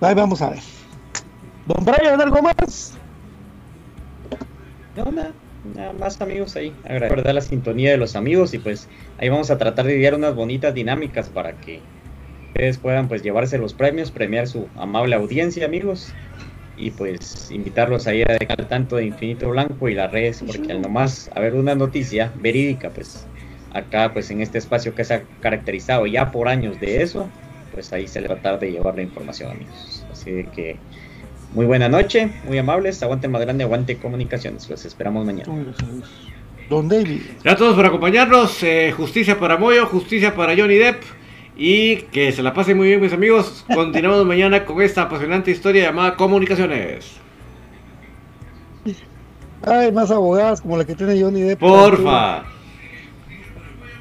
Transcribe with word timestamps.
Ahí 0.00 0.14
vamos 0.14 0.40
a 0.40 0.50
ver. 0.50 0.60
Don 1.66 1.84
Brian, 1.84 2.20
¿algo 2.20 2.40
más? 2.42 2.96
No, 4.96 5.04
nada, 5.12 5.34
nada 5.62 5.92
más 5.92 6.20
amigos 6.20 6.56
ahí. 6.56 6.72
Agradecer 6.82 7.34
la 7.34 7.40
sintonía 7.42 7.90
de 7.90 7.98
los 7.98 8.16
amigos 8.16 8.54
y 8.54 8.58
pues 8.58 8.88
ahí 9.18 9.28
vamos 9.28 9.50
a 9.50 9.58
tratar 9.58 9.84
de 9.86 9.96
idear 9.98 10.14
unas 10.14 10.34
bonitas 10.34 10.72
dinámicas 10.74 11.28
para 11.28 11.58
que 11.58 11.82
ustedes 12.48 12.78
puedan 12.78 13.08
pues 13.08 13.22
llevarse 13.22 13.58
los 13.58 13.74
premios, 13.74 14.10
premiar 14.10 14.46
su 14.48 14.70
amable 14.74 15.16
audiencia 15.16 15.66
amigos 15.66 16.14
y 16.76 16.92
pues 16.92 17.50
invitarlos 17.50 18.06
ahí 18.06 18.22
a 18.22 18.36
dejar 18.38 18.60
al 18.60 18.68
tanto 18.68 18.96
de 18.96 19.06
Infinito 19.06 19.50
Blanco 19.50 19.88
y 19.88 19.94
las 19.94 20.10
redes 20.12 20.42
porque 20.42 20.72
al 20.72 20.80
nomás 20.82 21.28
a 21.34 21.40
ver 21.40 21.54
una 21.54 21.74
noticia 21.74 22.32
verídica 22.36 22.92
pues 22.92 23.30
acá 23.70 24.12
pues 24.12 24.30
en 24.30 24.40
este 24.42 24.58
espacio 24.58 24.94
que 24.94 25.04
se 25.04 25.14
ha 25.14 25.28
caracterizado 25.40 26.06
ya 26.06 26.30
por 26.30 26.48
años 26.48 26.78
de 26.78 27.02
eso 27.02 27.30
pues 27.70 27.92
ahí 27.92 28.08
se 28.08 28.20
le 28.20 28.28
va 28.28 28.34
a 28.36 28.40
tratar 28.40 28.60
de 28.60 28.72
llevar 28.72 28.96
la 28.96 29.02
información 29.02 29.50
amigos 29.50 30.06
así 30.10 30.32
de 30.32 30.50
que 30.50 30.84
muy 31.54 31.66
buena 31.66 31.88
noche, 31.88 32.30
muy 32.46 32.58
amables, 32.58 33.02
aguante 33.02 33.28
más 33.28 33.40
grande, 33.40 33.64
aguante 33.64 33.96
comunicaciones, 33.96 34.68
los 34.68 34.84
esperamos 34.84 35.24
mañana. 35.24 35.52
Don 36.68 36.88
David. 36.88 37.20
Gracias 37.42 37.54
a 37.54 37.56
todos 37.56 37.76
por 37.76 37.86
acompañarnos. 37.86 38.62
eh, 38.62 38.92
justicia 38.96 39.38
para 39.38 39.56
Moyo, 39.56 39.86
justicia 39.86 40.34
para 40.34 40.56
Johnny 40.56 40.76
Depp. 40.76 41.02
Y 41.56 41.96
que 42.12 42.32
se 42.32 42.42
la 42.42 42.52
pasen 42.52 42.76
muy 42.76 42.88
bien, 42.88 43.00
mis 43.00 43.12
amigos. 43.12 43.64
Continuamos 43.72 44.26
mañana 44.26 44.64
con 44.64 44.82
esta 44.82 45.02
apasionante 45.02 45.50
historia 45.50 45.84
llamada 45.84 46.14
Comunicaciones. 46.16 47.16
Ay, 49.62 49.90
más 49.90 50.10
abogadas 50.10 50.60
como 50.60 50.76
la 50.76 50.84
que 50.84 50.94
tiene 50.94 51.20
Johnny 51.20 51.40
Depp. 51.42 51.58
Porfa. 51.60 52.44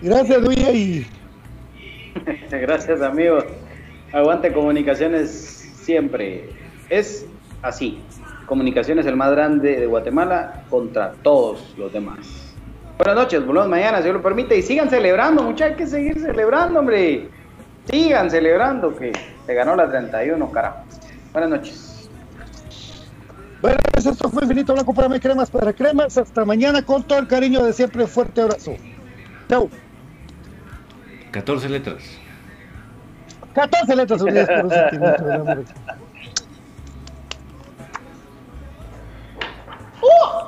Gracias, 0.02 0.41
Luis. 0.41 0.60
Y 0.60 1.06
Gracias, 2.52 3.02
amigos. 3.02 3.46
Aguante 4.12 4.52
comunicaciones 4.52 5.72
siempre. 5.82 6.50
Es 6.89 7.26
así. 7.66 7.99
Comunicaciones 8.45 9.05
el 9.05 9.16
más 9.16 9.32
grande 9.32 9.80
de 9.80 9.86
Guatemala 9.88 10.63
contra 10.70 11.13
todos 11.24 11.74
los 11.78 11.91
demás. 11.91 12.18
Buenas 12.97 13.16
noches, 13.16 13.45
volvemos 13.45 13.70
mañana, 13.70 13.97
si 13.97 14.03
Dios 14.03 14.16
lo 14.16 14.22
permite. 14.22 14.57
Y 14.57 14.61
sigan 14.61 14.89
celebrando, 14.89 15.43
muchachos, 15.43 15.72
hay 15.72 15.76
que 15.76 15.88
seguir 15.88 16.20
celebrando, 16.20 16.80
hombre. 16.80 17.30
Sigan 17.89 18.30
celebrando 18.30 18.95
que 18.95 19.11
se 19.45 19.53
ganó 19.53 19.76
la 19.76 19.89
31, 19.89 20.51
carajo. 20.51 20.78
Buenas 21.34 21.49
noches. 21.49 22.09
Bueno, 23.61 23.78
pues 23.91 24.05
esto 24.05 24.30
fue 24.30 24.43
Infinito 24.43 24.74
Blanco 24.74 24.93
para 24.93 25.20
cremas 25.20 25.49
para 25.49 25.74
cremas. 25.74 26.18
Hasta 26.18 26.45
mañana 26.45 26.86
con 26.86 27.03
todo 27.03 27.20
el 27.20 27.28
cariño 27.28 27.63
de 27.63 27.74
siempre. 27.74 28.05
Fuerte 28.05 28.41
abrazo. 28.41 28.76
Chau. 29.49 29.70
14 31.32 31.70
letras. 31.70 32.03
14 33.53 33.95
letras 33.95 34.22
unidas 34.22 34.47
por 34.47 34.66
un 34.66 34.72
sentimiento 34.72 35.24
de 35.26 35.34
amor. 35.34 35.66
우! 40.06 40.45